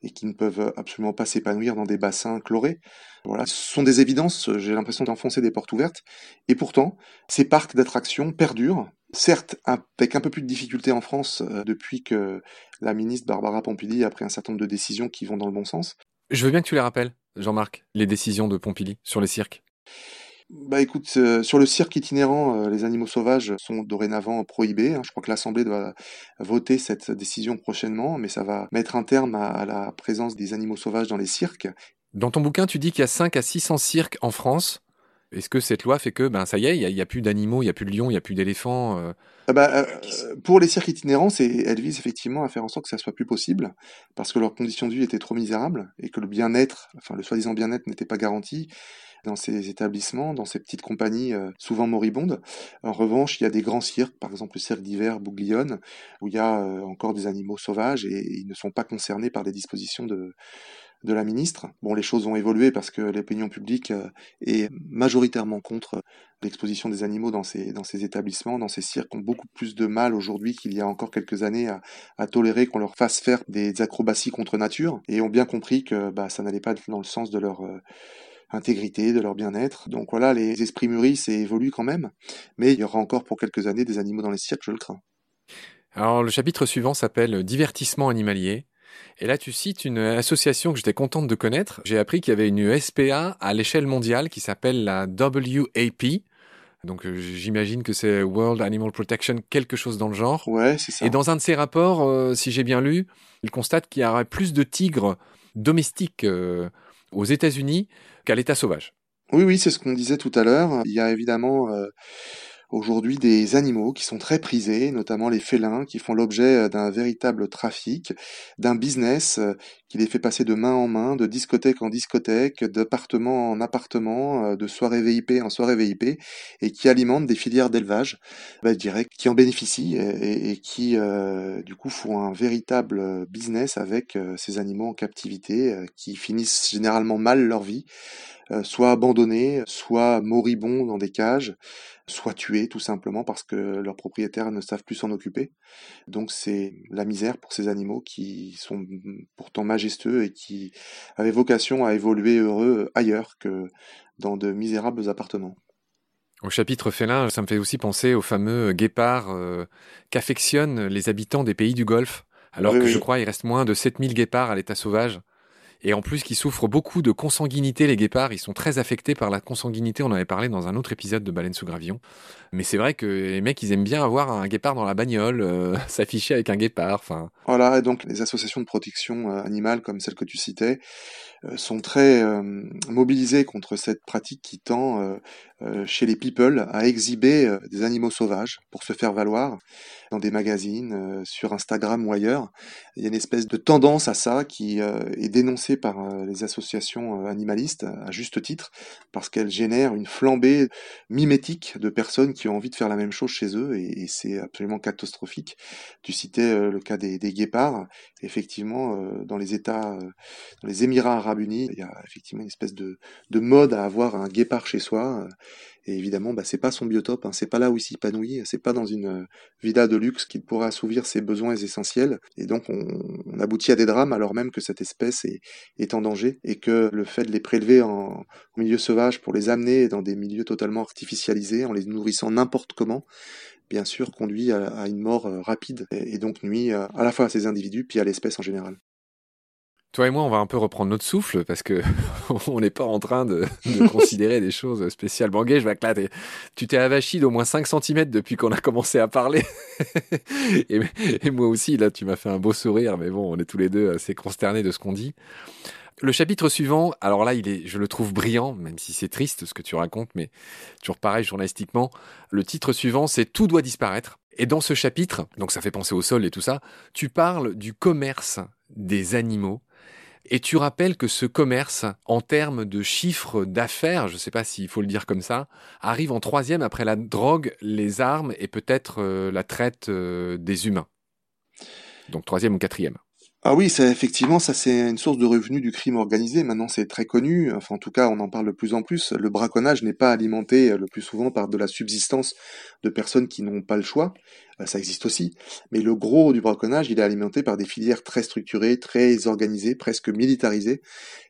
et 0.02 0.10
qui 0.10 0.26
ne 0.26 0.32
peuvent 0.32 0.72
absolument 0.76 1.14
pas 1.14 1.24
s'épanouir 1.24 1.74
dans 1.74 1.84
des 1.84 1.98
bassins 1.98 2.38
chlorés. 2.40 2.78
Voilà, 3.24 3.46
ce 3.46 3.54
sont 3.54 3.82
des 3.82 4.00
évidences, 4.00 4.50
j'ai 4.58 4.74
l'impression 4.74 5.04
d'enfoncer 5.04 5.40
des 5.40 5.50
portes 5.50 5.72
ouvertes. 5.72 6.02
Et 6.46 6.54
pourtant, 6.54 6.96
ces 7.28 7.46
parcs 7.46 7.74
d'attractions 7.74 8.30
perdurent 8.30 8.90
certes 9.12 9.56
avec 9.64 10.14
un 10.16 10.20
peu 10.20 10.30
plus 10.30 10.42
de 10.42 10.46
difficulté 10.46 10.92
en 10.92 11.00
France 11.00 11.42
euh, 11.42 11.64
depuis 11.64 12.02
que 12.02 12.42
la 12.80 12.94
ministre 12.94 13.26
Barbara 13.26 13.62
Pompili 13.62 14.04
a 14.04 14.10
pris 14.10 14.24
un 14.24 14.28
certain 14.28 14.52
nombre 14.52 14.62
de 14.62 14.68
décisions 14.68 15.08
qui 15.08 15.24
vont 15.24 15.36
dans 15.36 15.46
le 15.46 15.52
bon 15.52 15.64
sens. 15.64 15.96
Je 16.30 16.44
veux 16.44 16.50
bien 16.50 16.62
que 16.62 16.68
tu 16.68 16.74
les 16.74 16.80
rappelles, 16.80 17.14
Jean-Marc, 17.36 17.84
les 17.94 18.06
décisions 18.06 18.48
de 18.48 18.56
Pompili 18.56 18.98
sur 19.02 19.20
les 19.20 19.26
cirques. 19.26 19.62
Bah 20.50 20.80
écoute, 20.80 21.10
euh, 21.16 21.42
sur 21.42 21.58
le 21.58 21.66
cirque 21.66 21.96
itinérant, 21.96 22.56
euh, 22.56 22.68
les 22.68 22.84
animaux 22.84 23.06
sauvages 23.06 23.54
sont 23.56 23.82
dorénavant 23.82 24.44
prohibés. 24.44 24.94
Hein. 24.94 25.00
Je 25.02 25.10
crois 25.10 25.22
que 25.22 25.30
l'Assemblée 25.30 25.64
doit 25.64 25.94
voter 26.38 26.78
cette 26.78 27.10
décision 27.10 27.56
prochainement, 27.56 28.18
mais 28.18 28.28
ça 28.28 28.44
va 28.44 28.68
mettre 28.70 28.94
un 28.94 29.04
terme 29.04 29.34
à, 29.34 29.64
la 29.64 29.92
présence 29.92 30.36
des 30.36 30.52
animaux 30.52 30.76
sauvages 30.76 31.08
dans 31.08 31.16
les 31.16 31.26
cirques. 31.26 31.68
Dans 32.12 32.30
ton 32.30 32.40
bouquin, 32.40 32.66
tu 32.66 32.78
dis 32.78 32.92
qu'il 32.92 33.00
y 33.00 33.04
a 33.04 33.08
5 33.08 33.36
à 33.36 33.42
600 33.42 33.78
cirques 33.78 34.18
en 34.20 34.30
France. 34.30 34.83
Est-ce 35.34 35.48
que 35.48 35.60
cette 35.60 35.84
loi 35.84 35.98
fait 35.98 36.12
que, 36.12 36.28
ben 36.28 36.46
ça 36.46 36.58
y 36.58 36.66
est, 36.66 36.78
il 36.78 36.94
n'y 36.94 37.00
a, 37.00 37.06
plus 37.06 37.22
d'animaux, 37.22 37.62
il 37.62 37.66
n'y 37.66 37.70
a 37.70 37.74
plus 37.74 37.84
de 37.84 37.90
lions, 37.90 38.08
il 38.10 38.12
n'y 38.12 38.18
a 38.18 38.20
plus 38.20 38.34
d'éléphants 38.34 38.98
euh? 38.98 39.12
ah 39.48 39.52
bah, 39.52 39.86
Pour 40.44 40.60
les 40.60 40.68
cirques 40.68 40.88
itinérants, 40.88 41.28
elle 41.38 41.80
vise 41.80 41.98
effectivement 41.98 42.44
à 42.44 42.48
faire 42.48 42.64
en 42.64 42.68
sorte 42.68 42.84
que 42.84 42.90
ça 42.90 42.98
soit 42.98 43.14
plus 43.14 43.26
possible, 43.26 43.74
parce 44.14 44.32
que 44.32 44.38
leurs 44.38 44.54
conditions 44.54 44.88
de 44.88 44.94
vie 44.94 45.02
étaient 45.02 45.18
trop 45.18 45.34
misérables, 45.34 45.92
et 45.98 46.08
que 46.08 46.20
le 46.20 46.26
bien-être, 46.26 46.88
enfin 46.96 47.14
le 47.16 47.22
soi-disant 47.22 47.54
bien-être 47.54 47.86
n'était 47.86 48.04
pas 48.04 48.16
garanti, 48.16 48.68
dans 49.24 49.36
ces 49.36 49.68
établissements, 49.68 50.34
dans 50.34 50.44
ces 50.44 50.60
petites 50.60 50.82
compagnies 50.82 51.32
euh, 51.32 51.50
souvent 51.58 51.86
moribondes. 51.86 52.40
En 52.82 52.92
revanche, 52.92 53.40
il 53.40 53.44
y 53.44 53.46
a 53.46 53.50
des 53.50 53.62
grands 53.62 53.80
cirques, 53.80 54.16
par 54.18 54.30
exemple 54.30 54.52
le 54.54 54.60
cirque 54.60 54.82
d'hiver 54.82 55.18
Bouglione, 55.18 55.80
où 56.20 56.28
il 56.28 56.34
y 56.34 56.38
a 56.38 56.60
euh, 56.60 56.82
encore 56.82 57.14
des 57.14 57.26
animaux 57.26 57.56
sauvages 57.56 58.04
et 58.04 58.24
ils 58.30 58.46
ne 58.46 58.54
sont 58.54 58.70
pas 58.70 58.84
concernés 58.84 59.30
par 59.30 59.42
les 59.42 59.52
dispositions 59.52 60.06
de, 60.06 60.34
la 61.06 61.24
ministre. 61.24 61.66
Bon, 61.82 61.92
les 61.92 62.02
choses 62.02 62.26
ont 62.26 62.34
évolué 62.34 62.72
parce 62.72 62.90
que 62.90 63.02
l'opinion 63.02 63.50
publique 63.50 63.90
euh, 63.90 64.08
est 64.40 64.70
majoritairement 64.88 65.60
contre 65.60 66.02
l'exposition 66.42 66.88
des 66.88 67.02
animaux 67.02 67.30
dans 67.30 67.42
ces, 67.42 68.04
établissements, 68.04 68.58
dans 68.58 68.68
ces 68.68 68.80
cirques, 68.80 69.14
ont 69.14 69.20
beaucoup 69.20 69.46
plus 69.54 69.74
de 69.74 69.86
mal 69.86 70.14
aujourd'hui 70.14 70.54
qu'il 70.54 70.72
y 70.72 70.80
a 70.80 70.86
encore 70.86 71.10
quelques 71.10 71.42
années 71.42 71.68
à, 71.68 71.82
à 72.16 72.26
tolérer 72.26 72.66
qu'on 72.66 72.78
leur 72.78 72.96
fasse 72.96 73.20
faire 73.20 73.42
des 73.48 73.82
acrobaties 73.82 74.30
contre 74.30 74.56
nature 74.56 75.00
et 75.08 75.20
ont 75.20 75.28
bien 75.28 75.44
compris 75.44 75.84
que 75.84 76.10
bah, 76.10 76.30
ça 76.30 76.42
n'allait 76.42 76.60
pas 76.60 76.74
dans 76.88 76.98
le 76.98 77.04
sens 77.04 77.30
de 77.30 77.38
leur 77.38 77.60
intégrité, 78.54 79.12
de 79.12 79.20
leur 79.20 79.34
bien-être. 79.34 79.88
Donc 79.88 80.08
voilà, 80.10 80.32
les 80.32 80.62
esprits 80.62 80.88
mûrissent 80.88 81.28
et 81.28 81.40
évoluent 81.40 81.70
quand 81.70 81.82
même, 81.82 82.10
mais 82.56 82.72
il 82.72 82.80
y 82.80 82.84
aura 82.84 82.98
encore 82.98 83.24
pour 83.24 83.38
quelques 83.38 83.66
années 83.66 83.84
des 83.84 83.98
animaux 83.98 84.22
dans 84.22 84.30
les 84.30 84.38
cirques, 84.38 84.62
je 84.64 84.70
le 84.70 84.78
crains. 84.78 85.00
Alors 85.92 86.22
le 86.22 86.30
chapitre 86.30 86.66
suivant 86.66 86.94
s'appelle 86.94 87.44
Divertissement 87.44 88.08
animalier. 88.08 88.66
Et 89.18 89.26
là, 89.26 89.38
tu 89.38 89.52
cites 89.52 89.84
une 89.84 89.98
association 89.98 90.72
que 90.72 90.78
j'étais 90.78 90.92
contente 90.92 91.28
de 91.28 91.34
connaître. 91.34 91.80
J'ai 91.84 91.98
appris 91.98 92.20
qu'il 92.20 92.32
y 92.32 92.36
avait 92.36 92.48
une 92.48 92.78
SPA 92.78 93.36
à 93.40 93.54
l'échelle 93.54 93.86
mondiale 93.86 94.28
qui 94.28 94.40
s'appelle 94.40 94.84
la 94.84 95.06
WAP. 95.06 96.22
Donc 96.84 97.06
euh, 97.06 97.16
j'imagine 97.16 97.82
que 97.82 97.92
c'est 97.92 98.22
World 98.22 98.60
Animal 98.60 98.92
Protection, 98.92 99.36
quelque 99.50 99.76
chose 99.76 99.98
dans 99.98 100.08
le 100.08 100.14
genre. 100.14 100.46
Ouais, 100.48 100.76
c'est 100.78 100.92
ça. 100.92 101.06
Et 101.06 101.10
dans 101.10 101.30
un 101.30 101.36
de 101.36 101.40
ses 101.40 101.54
rapports, 101.54 102.02
euh, 102.02 102.34
si 102.34 102.50
j'ai 102.50 102.64
bien 102.64 102.80
lu, 102.80 103.06
il 103.42 103.50
constate 103.50 103.88
qu'il 103.88 104.02
y 104.02 104.06
aurait 104.06 104.24
plus 104.24 104.52
de 104.52 104.62
tigres 104.62 105.16
domestiques 105.54 106.24
euh, 106.24 106.68
aux 107.14 107.24
États-Unis 107.24 107.88
qu'à 108.24 108.34
l'état 108.34 108.54
sauvage. 108.54 108.94
Oui, 109.32 109.44
oui, 109.44 109.58
c'est 109.58 109.70
ce 109.70 109.78
qu'on 109.78 109.94
disait 109.94 110.18
tout 110.18 110.32
à 110.34 110.44
l'heure. 110.44 110.82
Il 110.84 110.92
y 110.92 111.00
a 111.00 111.10
évidemment 111.10 111.70
euh, 111.70 111.86
aujourd'hui 112.74 113.16
des 113.16 113.56
animaux 113.56 113.92
qui 113.92 114.04
sont 114.04 114.18
très 114.18 114.38
prisés, 114.38 114.90
notamment 114.90 115.28
les 115.28 115.38
félins, 115.38 115.84
qui 115.84 115.98
font 115.98 116.12
l'objet 116.12 116.64
euh, 116.64 116.68
d'un 116.68 116.90
véritable 116.90 117.48
trafic, 117.48 118.12
d'un 118.58 118.74
business 118.74 119.38
euh, 119.38 119.54
qui 119.88 119.98
les 119.98 120.06
fait 120.06 120.18
passer 120.18 120.44
de 120.44 120.54
main 120.54 120.72
en 120.72 120.88
main, 120.88 121.14
de 121.14 121.26
discothèque 121.26 121.80
en 121.80 121.88
discothèque, 121.88 122.64
d'appartement 122.64 123.52
en 123.52 123.60
appartement, 123.60 124.56
de 124.56 124.66
soirée 124.66 125.00
VIP 125.00 125.40
en 125.40 125.50
soirée 125.50 125.76
VIP, 125.76 126.18
et 126.60 126.72
qui 126.72 126.88
alimente 126.88 127.26
des 127.26 127.36
filières 127.36 127.70
d'élevage, 127.70 128.18
bah, 128.64 128.72
je 128.72 128.78
dirais, 128.78 129.06
qui 129.16 129.28
en 129.28 129.34
bénéficient 129.34 129.96
et, 129.96 130.58
qui, 130.60 130.96
du 131.64 131.76
coup, 131.76 131.90
font 131.90 132.18
un 132.18 132.32
véritable 132.32 133.26
business 133.26 133.76
avec 133.76 134.18
ces 134.36 134.58
animaux 134.58 134.88
en 134.88 134.94
captivité, 134.94 135.76
qui 135.96 136.16
finissent 136.16 136.70
généralement 136.70 137.18
mal 137.18 137.46
leur 137.46 137.62
vie. 137.62 137.84
Euh, 138.50 138.62
soit 138.62 138.90
abandonnés, 138.90 139.62
soit 139.66 140.20
moribonds 140.20 140.84
dans 140.84 140.98
des 140.98 141.10
cages, 141.10 141.56
soit 142.06 142.34
tués 142.34 142.68
tout 142.68 142.78
simplement 142.78 143.24
parce 143.24 143.42
que 143.42 143.56
leurs 143.56 143.96
propriétaires 143.96 144.50
ne 144.50 144.60
savent 144.60 144.84
plus 144.84 144.96
s'en 144.96 145.10
occuper. 145.10 145.52
Donc 146.08 146.30
c'est 146.30 146.74
la 146.90 147.06
misère 147.06 147.38
pour 147.38 147.54
ces 147.54 147.68
animaux 147.68 148.02
qui 148.02 148.54
sont 148.58 148.84
pourtant 149.36 149.64
majestueux 149.64 150.24
et 150.24 150.32
qui 150.32 150.72
avaient 151.16 151.30
vocation 151.30 151.86
à 151.86 151.94
évoluer 151.94 152.36
heureux 152.36 152.90
ailleurs 152.94 153.38
que 153.38 153.64
dans 154.18 154.36
de 154.36 154.52
misérables 154.52 155.08
appartements. 155.08 155.56
Au 156.42 156.50
chapitre 156.50 156.90
félin, 156.90 157.30
ça 157.30 157.40
me 157.40 157.46
fait 157.46 157.56
aussi 157.56 157.78
penser 157.78 158.12
aux 158.12 158.20
fameux 158.20 158.72
guépards 158.72 159.30
euh, 159.30 159.64
qu'affectionnent 160.10 160.86
les 160.86 161.08
habitants 161.08 161.44
des 161.44 161.54
pays 161.54 161.72
du 161.72 161.86
Golfe, 161.86 162.26
alors 162.52 162.74
que 162.74 162.86
je 162.86 162.98
crois 162.98 163.18
il 163.18 163.24
reste 163.24 163.44
moins 163.44 163.64
de 163.64 163.72
7000 163.72 164.12
guépards 164.12 164.50
à 164.50 164.54
l'état 164.54 164.74
sauvage 164.74 165.22
et 165.82 165.94
en 165.94 166.00
plus 166.00 166.22
qui 166.22 166.34
souffrent 166.34 166.68
beaucoup 166.68 167.02
de 167.02 167.12
consanguinité, 167.12 167.86
les 167.86 167.96
guépards, 167.96 168.32
ils 168.32 168.38
sont 168.38 168.52
très 168.52 168.78
affectés 168.78 169.14
par 169.14 169.30
la 169.30 169.40
consanguinité, 169.40 170.02
on 170.02 170.06
en 170.06 170.12
avait 170.12 170.24
parlé 170.24 170.48
dans 170.48 170.66
un 170.68 170.76
autre 170.76 170.92
épisode 170.92 171.24
de 171.24 171.30
Baleine 171.30 171.54
sous 171.54 171.66
gravillon. 171.66 172.00
Mais 172.52 172.62
c'est 172.62 172.76
vrai 172.76 172.94
que 172.94 173.06
les 173.06 173.40
mecs, 173.40 173.62
ils 173.62 173.72
aiment 173.72 173.84
bien 173.84 174.04
avoir 174.04 174.30
un 174.30 174.46
guépard 174.46 174.74
dans 174.74 174.84
la 174.84 174.94
bagnole, 174.94 175.40
euh, 175.40 175.76
s'afficher 175.88 176.34
avec 176.34 176.50
un 176.50 176.56
guépard, 176.56 176.94
enfin... 176.94 177.30
Voilà, 177.46 177.78
et 177.78 177.82
donc 177.82 178.04
les 178.04 178.22
associations 178.22 178.60
de 178.60 178.66
protection 178.66 179.30
euh, 179.30 179.42
animale, 179.42 179.82
comme 179.82 180.00
celle 180.00 180.14
que 180.14 180.24
tu 180.24 180.38
citais, 180.38 180.78
sont 181.56 181.80
très 181.80 182.22
mobilisées 182.88 183.44
contre 183.44 183.76
cette 183.76 184.04
pratique 184.06 184.40
qui 184.42 184.58
tend, 184.58 185.18
chez 185.86 186.06
les 186.06 186.16
people, 186.16 186.66
à 186.70 186.86
exhiber 186.86 187.58
des 187.70 187.82
animaux 187.82 188.10
sauvages 188.10 188.58
pour 188.70 188.82
se 188.82 188.92
faire 188.92 189.12
valoir 189.12 189.58
dans 190.10 190.18
des 190.18 190.30
magazines, 190.30 191.22
sur 191.24 191.52
Instagram 191.52 192.06
ou 192.06 192.12
ailleurs. 192.12 192.50
Il 192.96 193.02
y 193.02 193.06
a 193.06 193.08
une 193.08 193.14
espèce 193.14 193.46
de 193.46 193.56
tendance 193.56 194.08
à 194.08 194.14
ça 194.14 194.44
qui 194.44 194.80
est 194.80 195.28
dénoncée 195.28 195.76
par 195.76 195.98
euh, 195.98 196.24
les 196.26 196.44
associations 196.44 197.24
euh, 197.24 197.26
animalistes, 197.26 197.84
à 197.84 198.10
juste 198.10 198.40
titre, 198.42 198.70
parce 199.12 199.28
qu'elles 199.28 199.50
génèrent 199.50 199.94
une 199.94 200.06
flambée 200.06 200.68
mimétique 201.10 201.78
de 201.78 201.88
personnes 201.88 202.32
qui 202.32 202.48
ont 202.48 202.56
envie 202.56 202.70
de 202.70 202.74
faire 202.74 202.88
la 202.88 202.96
même 202.96 203.12
chose 203.12 203.30
chez 203.30 203.56
eux, 203.56 203.76
et, 203.76 204.06
c'est 204.08 204.38
absolument 204.38 204.78
catastrophique. 204.78 205.56
Tu 206.02 206.12
citais 206.12 206.42
euh, 206.42 206.70
le 206.70 206.80
cas 206.80 206.96
des, 206.96 207.18
guépards. 207.18 207.86
Effectivement, 208.22 208.96
dans 209.24 209.36
les 209.36 209.54
États, 209.54 209.98
dans 210.62 210.68
les 210.68 210.84
Émirats 210.84 211.16
arabes 211.16 211.33
il 211.40 211.78
y 211.78 211.82
a 211.82 212.02
effectivement 212.06 212.42
une 212.42 212.48
espèce 212.48 212.74
de, 212.74 212.98
de 213.30 213.40
mode 213.40 213.72
à 213.72 213.84
avoir 213.84 214.16
un 214.16 214.28
guépard 214.28 214.66
chez 214.66 214.78
soi. 214.78 215.28
Et 215.86 215.98
évidemment, 215.98 216.32
bah, 216.32 216.44
c'est 216.44 216.58
pas 216.58 216.70
son 216.70 216.86
biotope, 216.86 217.26
hein, 217.26 217.32
c'est 217.32 217.46
pas 217.46 217.58
là 217.58 217.70
où 217.70 217.76
il 217.76 217.80
s'épanouit, 217.80 218.40
c'est 218.46 218.62
pas 218.62 218.72
dans 218.72 218.86
une 218.86 219.06
euh, 219.06 219.24
villa 219.62 219.86
de 219.86 219.96
luxe 219.96 220.24
qu'il 220.24 220.42
pourra 220.42 220.68
assouvir 220.68 221.04
ses 221.04 221.20
besoins 221.20 221.54
essentiels. 221.54 222.18
Et 222.38 222.46
donc, 222.46 222.64
on, 222.70 223.38
aboutit 223.38 223.72
à 223.72 223.76
des 223.76 223.84
drames 223.84 224.12
alors 224.12 224.34
même 224.34 224.50
que 224.50 224.62
cette 224.62 224.80
espèce 224.80 225.26
est, 225.78 225.94
en 225.94 226.00
danger 226.00 226.38
et 226.44 226.58
que 226.58 226.88
le 226.92 227.04
fait 227.04 227.24
de 227.24 227.32
les 227.32 227.40
prélever 227.40 227.82
en, 227.82 228.24
milieu 228.56 228.78
sauvage 228.78 229.20
pour 229.20 229.34
les 229.34 229.50
amener 229.50 229.88
dans 229.88 230.00
des 230.00 230.16
milieux 230.16 230.44
totalement 230.44 230.80
artificialisés, 230.80 231.66
en 231.66 231.72
les 231.72 231.84
nourrissant 231.84 232.30
n'importe 232.30 232.72
comment, 232.72 233.04
bien 233.68 233.84
sûr, 233.84 234.10
conduit 234.10 234.52
à, 234.52 234.86
une 234.86 235.00
mort 235.00 235.26
euh, 235.26 235.42
rapide 235.42 235.86
et, 235.90 236.18
donc 236.18 236.42
nuit 236.42 236.72
euh, 236.72 236.86
à 236.94 237.04
la 237.04 237.12
fois 237.12 237.26
à 237.26 237.28
ces 237.28 237.46
individus 237.46 237.84
puis 237.84 238.00
à 238.00 238.04
l'espèce 238.04 238.38
en 238.38 238.42
général. 238.42 238.78
Toi 239.94 240.08
et 240.08 240.10
moi, 240.10 240.24
on 240.24 240.28
va 240.28 240.38
un 240.38 240.46
peu 240.46 240.56
reprendre 240.56 240.90
notre 240.90 241.04
souffle 241.04 241.44
parce 241.44 241.62
que 241.62 241.80
on 242.48 242.58
n'est 242.58 242.70
pas 242.70 242.82
en 242.82 242.98
train 242.98 243.24
de, 243.24 243.44
considérer 243.92 244.40
des 244.40 244.50
choses 244.50 244.88
spéciales. 244.88 245.30
Bon, 245.30 245.46
je 245.46 245.54
vais 245.54 245.78
là, 245.80 245.94
tu 246.56 246.66
t'es 246.66 246.78
avachi 246.78 247.20
d'au 247.20 247.30
moins 247.30 247.44
5 247.44 247.64
cm 247.64 248.06
depuis 248.06 248.34
qu'on 248.34 248.50
a 248.50 248.60
commencé 248.60 248.98
à 248.98 249.06
parler. 249.06 249.44
et, 250.68 251.30
moi 251.30 251.46
aussi, 251.46 251.76
là, 251.76 251.92
tu 251.92 252.04
m'as 252.04 252.16
fait 252.16 252.28
un 252.28 252.40
beau 252.40 252.52
sourire, 252.52 252.98
mais 252.98 253.08
bon, 253.08 253.32
on 253.32 253.38
est 253.38 253.44
tous 253.44 253.56
les 253.56 253.68
deux 253.68 253.92
assez 253.92 254.16
consternés 254.16 254.64
de 254.64 254.72
ce 254.72 254.80
qu'on 254.80 254.92
dit. 254.92 255.14
Le 256.02 256.10
chapitre 256.10 256.48
suivant, 256.48 256.92
alors 257.00 257.24
là, 257.24 257.34
il 257.34 257.46
est, 257.46 257.64
je 257.64 257.78
le 257.78 257.86
trouve 257.86 258.12
brillant, 258.12 258.52
même 258.52 258.80
si 258.80 258.92
c'est 258.92 259.08
triste 259.08 259.46
ce 259.46 259.54
que 259.54 259.62
tu 259.62 259.76
racontes, 259.76 260.10
mais 260.16 260.30
toujours 260.80 260.98
pareil 260.98 261.22
journalistiquement. 261.22 261.92
Le 262.30 262.42
titre 262.42 262.72
suivant, 262.72 263.06
c'est 263.06 263.26
Tout 263.26 263.46
doit 263.46 263.62
disparaître. 263.62 264.18
Et 264.38 264.46
dans 264.46 264.60
ce 264.60 264.74
chapitre, 264.74 265.28
donc 265.38 265.52
ça 265.52 265.60
fait 265.60 265.70
penser 265.70 265.94
au 265.94 266.02
sol 266.02 266.24
et 266.24 266.32
tout 266.32 266.40
ça, 266.40 266.60
tu 266.94 267.08
parles 267.08 267.54
du 267.54 267.74
commerce 267.74 268.40
des 268.74 269.14
animaux 269.14 269.62
et 270.26 270.40
tu 270.40 270.56
rappelles 270.56 270.96
que 270.96 271.08
ce 271.08 271.26
commerce, 271.26 271.84
en 272.04 272.20
termes 272.20 272.64
de 272.64 272.82
chiffre 272.82 273.44
d'affaires, 273.44 274.08
je 274.08 274.14
ne 274.14 274.18
sais 274.18 274.30
pas 274.30 274.44
s'il 274.44 274.68
faut 274.68 274.80
le 274.80 274.86
dire 274.86 275.06
comme 275.06 275.20
ça, 275.20 275.48
arrive 275.80 276.12
en 276.12 276.20
troisième 276.20 276.62
après 276.62 276.84
la 276.84 276.96
drogue, 276.96 277.54
les 277.60 278.00
armes 278.00 278.32
et 278.38 278.48
peut-être 278.48 278.96
euh, 278.98 279.30
la 279.30 279.44
traite 279.44 279.88
euh, 279.88 280.38
des 280.38 280.66
humains. 280.66 280.86
Donc 282.08 282.24
troisième 282.24 282.54
ou 282.54 282.58
quatrième. 282.58 282.96
Ah 283.46 283.54
oui, 283.54 283.68
ça, 283.68 283.86
effectivement, 283.90 284.38
ça 284.38 284.54
c'est 284.54 284.88
une 284.88 284.96
source 284.96 285.18
de 285.18 285.26
revenus 285.26 285.60
du 285.60 285.70
crime 285.70 285.96
organisé. 285.96 286.42
Maintenant, 286.42 286.66
c'est 286.66 286.86
très 286.86 287.04
connu. 287.04 287.52
Enfin, 287.52 287.74
en 287.74 287.78
tout 287.78 287.90
cas, 287.90 288.08
on 288.08 288.18
en 288.20 288.30
parle 288.30 288.46
de 288.46 288.52
plus 288.52 288.72
en 288.72 288.80
plus. 288.82 289.12
Le 289.12 289.28
braconnage 289.28 289.82
n'est 289.82 289.92
pas 289.92 290.12
alimenté 290.12 290.70
euh, 290.72 290.78
le 290.78 290.86
plus 290.86 291.02
souvent 291.02 291.30
par 291.30 291.48
de 291.48 291.58
la 291.58 291.66
subsistance 291.66 292.34
de 292.82 292.88
personnes 292.88 293.28
qui 293.28 293.42
n'ont 293.42 293.60
pas 293.60 293.76
le 293.76 293.82
choix. 293.82 294.14
Euh, 294.62 294.66
ça 294.66 294.78
existe 294.78 295.04
aussi. 295.04 295.34
Mais 295.72 295.82
le 295.82 295.94
gros 295.94 296.32
du 296.32 296.40
braconnage, 296.40 296.88
il 296.88 296.98
est 296.98 297.02
alimenté 297.02 297.42
par 297.42 297.58
des 297.58 297.66
filières 297.66 298.02
très 298.02 298.22
structurées, 298.22 298.78
très 298.80 299.26
organisées, 299.26 299.74
presque 299.74 300.08
militarisées, 300.08 300.80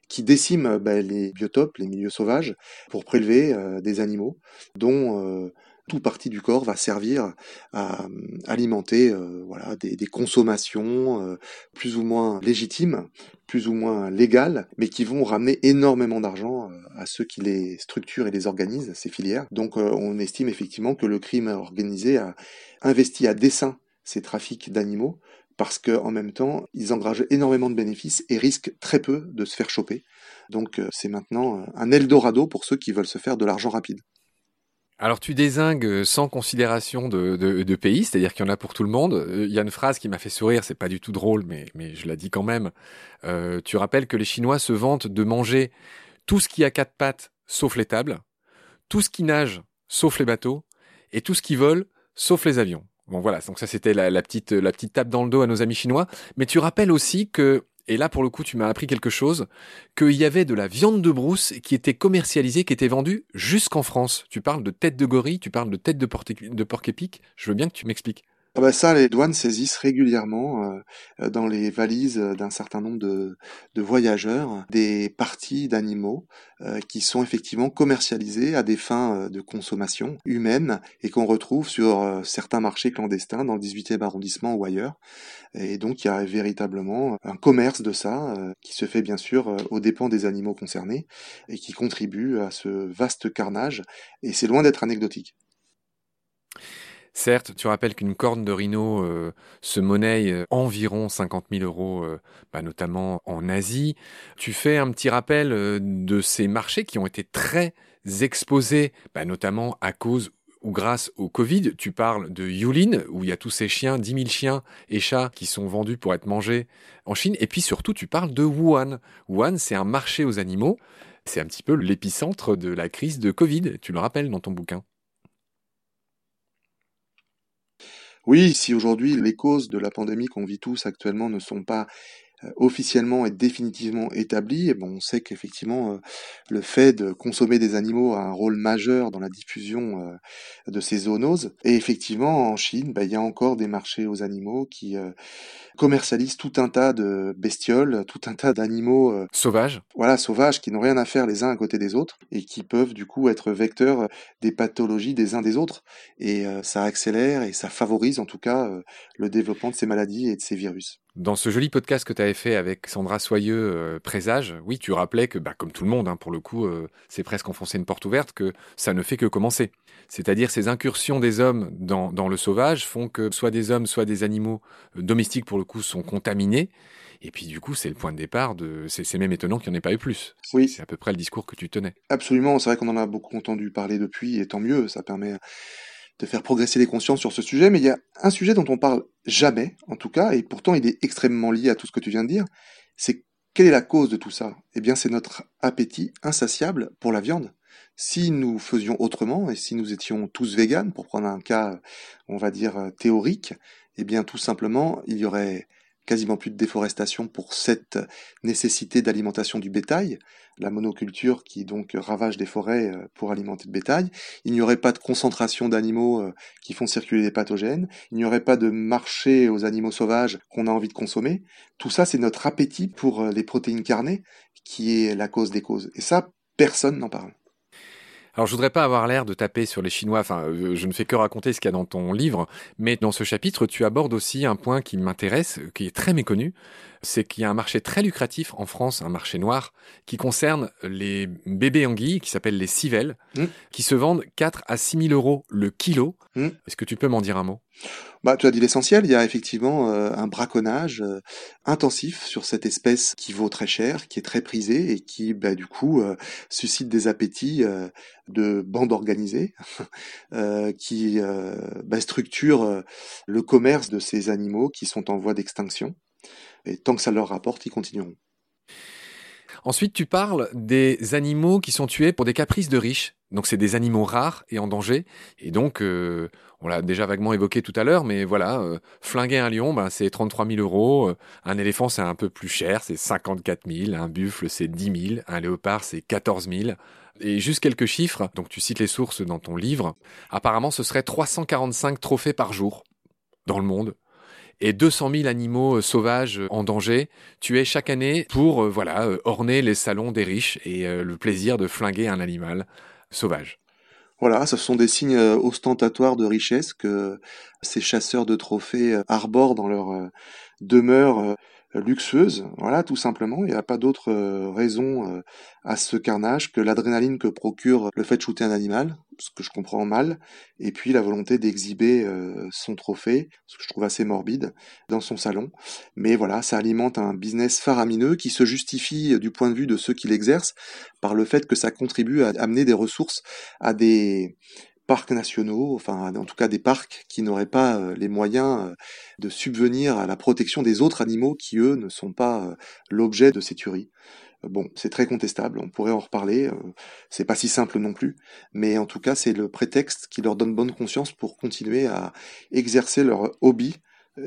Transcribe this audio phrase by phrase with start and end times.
[0.09, 2.55] qui déciment euh, ben, les biotopes, les milieux sauvages,
[2.91, 4.39] pour prélever des animaux,
[4.77, 5.51] dont
[5.89, 7.35] tout partie du corps va servir
[7.73, 8.07] à
[8.47, 9.15] alimenter
[9.47, 11.37] voilà des, consommations
[11.75, 13.09] plus ou moins légitimes,
[13.47, 18.27] plus ou moins légales, mais qui vont ramener énormément d'argent à ceux qui les structurent
[18.27, 19.47] et les organisent, ces filières.
[19.51, 22.35] Donc on estime effectivement que le crime organisé a
[22.83, 25.21] investi à dessein ces trafics d'animaux
[25.57, 29.55] parce qu'en même temps, ils engagent énormément de bénéfices et risquent très peu de se
[29.55, 30.05] faire choper.
[30.51, 33.71] Donc euh, c'est maintenant euh, un Eldorado pour ceux qui veulent se faire de l'argent
[33.71, 34.01] rapide.
[34.99, 38.91] Alors tu désingues sans considération de, pays, c'est-à-dire qu'il y en a pour tout le
[38.91, 39.27] monde.
[39.29, 41.67] Il y a une phrase qui m'a fait sourire, c'est pas du tout drôle, mais,
[41.75, 42.71] mais je la dis quand même.
[43.25, 45.73] Euh, tu rappelles que les Chinois se vantent de manger
[46.27, 48.21] tout ce qui a quatre pattes, sauf les tables,
[48.89, 50.65] tout ce qui nage, sauf les bateaux,
[51.13, 52.87] et tout ce qui vole, sauf les avions.
[53.09, 55.61] Bon voilà, donc ça c'était la, petite la petite tape dans le dos à nos
[55.61, 56.07] amis chinois.
[56.37, 59.47] Mais tu rappelles aussi que et là pour le coup tu m'as appris quelque chose,
[59.97, 63.83] qu'il y avait de la viande de brousse qui était commercialisée, qui était vendue jusqu'en
[63.83, 64.25] France.
[64.31, 67.23] Tu parles de tête de gorille, tu parles de tête de, de porc épic.
[67.37, 68.25] Je veux bien que tu m'expliques.
[68.57, 70.81] Ah bah ça, les douanes saisissent régulièrement
[71.21, 73.37] euh, dans les valises d'un certain nombre de,
[73.77, 76.29] voyageurs des parties d'animaux
[76.61, 81.69] euh, qui sont effectivement commercialisées à des fins euh, de consommation humaine et qu'on retrouve
[81.69, 85.01] sur certains marchés clandestins dans le 18e arrondissement ou ailleurs.
[85.55, 89.57] Et donc il y a véritablement un commerce de ça qui se fait bien sûr
[89.71, 91.09] aux dépens des animaux concernés
[91.49, 93.83] et qui contribue à ce vaste carnage.
[94.23, 95.35] Et c'est loin d'être anecdotique.
[97.17, 102.03] Certes, tu rappelles qu'une corne de rhino euh, se monnaie euh, environ 50 000 euros,
[102.05, 102.21] euh,
[102.53, 103.95] bah, notamment en Asie.
[104.37, 107.73] Tu fais un petit rappel de ces marchés qui ont été très
[108.21, 111.77] exposés, bah, notamment à cause ou grâce au Covid.
[111.77, 114.99] Tu parles de Yulin, où il y a tous ces chiens, 10 000 chiens et
[114.99, 116.67] chats qui sont vendus pour être mangés
[117.05, 117.37] en Chine.
[117.39, 118.99] Et puis surtout, tu parles de Wuhan.
[119.29, 120.79] Wuhan, c'est un marché aux animaux.
[121.27, 123.79] C'est un petit peu l'épicentre de la crise de Covid.
[123.81, 124.83] Tu le rappelles dans ton bouquin.
[128.27, 131.87] Oui, si aujourd'hui les causes de la pandémie qu'on vit tous actuellement ne sont pas
[132.57, 135.99] officiellement et définitivement établi, et bon, on sait qu'effectivement euh,
[136.51, 140.17] le fait de consommer des animaux a un rôle majeur dans la diffusion euh,
[140.69, 141.55] de ces zoonoses.
[141.65, 144.97] Et effectivement, en Chine, bah, il y a encore des marchés aux animaux qui
[145.77, 149.83] commercialisent tout un tas de bestioles, tout un tas d'animaux sauvages.
[149.95, 152.63] Voilà, sauvages qui n'ont rien à faire les uns à côté des autres et qui
[152.63, 154.09] peuvent du coup être vecteurs
[154.41, 155.83] des pathologies des uns des autres.
[156.19, 158.71] Et ça accélère et ça favorise en tout cas
[159.17, 161.04] le développement de ces maladies et de ces virus.
[161.17, 164.91] Dans ce joli podcast que tu avais fait avec Sandra Soyeux, euh, Présage, oui, tu
[164.91, 167.79] rappelais que, bah, comme tout le monde, hein, pour le coup, euh, c'est presque enfoncer
[167.79, 169.71] une porte ouverte, que ça ne fait que commencer.
[170.09, 174.05] C'est-à-dire ces incursions des hommes dans, dans, le sauvage font que soit des hommes, soit
[174.07, 174.61] des animaux
[174.97, 176.69] euh, domestiques, pour le coup, sont contaminés.
[177.23, 178.87] Et puis du coup, c'est le point de départ de.
[178.89, 180.35] C'est même étonnant qu'il n'y en ait pas eu plus.
[180.53, 180.69] Oui.
[180.69, 181.95] C'est à peu près le discours que tu tenais.
[182.09, 182.59] Absolument.
[182.59, 184.89] C'est vrai qu'on en a beaucoup entendu parler depuis, et tant mieux.
[184.89, 185.35] Ça permet
[186.19, 188.65] de faire progresser les consciences sur ce sujet, mais il y a un sujet dont
[188.69, 191.93] on parle jamais, en tout cas, et pourtant il est extrêmement lié à tout ce
[191.93, 192.45] que tu viens de dire,
[192.97, 194.57] c'est quelle est la cause de tout ça?
[194.75, 197.53] Eh bien, c'est notre appétit insatiable pour la viande.
[197.97, 201.81] Si nous faisions autrement, et si nous étions tous véganes, pour prendre un cas,
[202.27, 203.55] on va dire, théorique,
[203.97, 205.69] eh bien, tout simplement, il y aurait
[206.07, 207.99] quasiment plus de déforestation pour cette
[208.43, 210.19] nécessité d'alimentation du bétail,
[210.59, 214.11] la monoculture qui donc ravage des forêts euh, pour alimenter le bétail.
[214.45, 216.33] Il n'y aurait pas de concentration d'animaux euh,
[216.63, 217.89] qui font circuler des pathogènes.
[218.11, 221.43] Il n'y aurait pas de marché aux animaux sauvages qu'on a envie de consommer.
[221.79, 224.23] Tout ça, c'est notre appétit pour euh, les protéines carnées
[224.65, 225.91] qui est la cause des causes.
[225.95, 227.33] Et ça, personne n'en parle.
[228.35, 230.21] Alors, je voudrais pas avoir l'air de taper sur les Chinois.
[230.21, 232.49] Enfin, euh, je ne fais que raconter ce qu'il y a dans ton livre.
[232.79, 236.53] Mais dans ce chapitre, tu abordes aussi un point qui m'intéresse, qui est très méconnu.
[237.03, 239.73] C'est qu'il y a un marché très lucratif en France, un marché noir,
[240.07, 243.45] qui concerne les bébés anguilles, qui s'appellent les civelles, mmh.
[243.71, 246.17] qui se vendent 4 à 6 000 euros le kilo.
[246.35, 246.47] Mmh.
[246.67, 247.61] Est-ce que tu peux m'en dire un mot?
[248.25, 251.21] Bah, tu as dit l'essentiel, il y a effectivement euh, un braconnage euh,
[251.67, 255.55] intensif sur cette espèce qui vaut très cher, qui est très prisée et qui, bah,
[255.55, 256.17] du coup, euh,
[256.49, 257.65] suscite des appétits
[258.29, 259.55] de bandes organisées
[260.79, 261.21] qui
[261.85, 262.83] bah, structurent
[263.27, 265.95] le commerce de ces animaux qui sont en voie d'extinction.
[266.65, 268.15] Et tant que ça leur rapporte, ils continueront.
[269.63, 273.15] Ensuite, tu parles des animaux qui sont tués pour des caprices de riches.
[273.31, 275.07] Donc, c'est des animaux rares et en danger.
[275.39, 275.81] Et donc,
[276.65, 279.91] on l'a déjà vaguement évoqué tout à l'heure, mais voilà, euh, flinguer un lion, ben,
[279.91, 281.11] c'est 33 000 euros.
[281.11, 283.95] Euh, un éléphant, c'est un peu plus cher, c'est 54 000.
[283.95, 285.21] Un buffle, c'est 10 000.
[285.27, 286.71] Un léopard, c'est 14 000.
[287.21, 289.95] Et juste quelques chiffres, donc tu cites les sources dans ton livre.
[290.31, 292.83] Apparemment, ce serait 345 trophées par jour
[293.47, 293.95] dans le monde
[294.61, 297.09] et 200 000 animaux euh, sauvages en danger
[297.41, 302.09] tués chaque année pour voilà orner les salons des riches et le plaisir de flinguer
[302.09, 302.67] un animal
[303.11, 303.59] sauvage.
[304.21, 307.21] Voilà, ce sont des signes ostentatoires de richesse que
[307.63, 310.11] ces chasseurs de trophées arborent dans leur
[310.61, 311.37] demeure
[311.81, 313.45] luxueuse, voilà, tout simplement.
[313.45, 315.23] Il n'y a pas d'autre euh, raison euh,
[315.65, 319.43] à ce carnage que l'adrénaline que procure le fait de shooter un animal, ce que
[319.43, 320.19] je comprends mal,
[320.59, 324.55] et puis la volonté d'exhiber euh, son trophée, ce que je trouve assez morbide,
[324.89, 325.51] dans son salon.
[325.97, 329.77] Mais voilà, ça alimente un business faramineux qui se justifie du point de vue de
[329.77, 330.55] ceux qui l'exercent
[331.01, 333.23] par le fait que ça contribue à amener des ressources
[333.61, 334.37] à des
[334.87, 338.75] parcs nationaux, enfin en tout cas des parcs qui n'auraient pas euh, les moyens euh,
[339.19, 342.55] de subvenir à la protection des autres animaux qui eux ne sont pas euh,
[342.91, 343.91] l'objet de ces tueries.
[344.43, 346.51] Bon, c'est très contestable, on pourrait en reparler,
[347.09, 348.15] c'est pas si simple non plus,
[348.53, 352.13] mais en tout cas c'est le prétexte qui leur donne bonne conscience pour continuer à
[352.53, 353.77] exercer leur hobby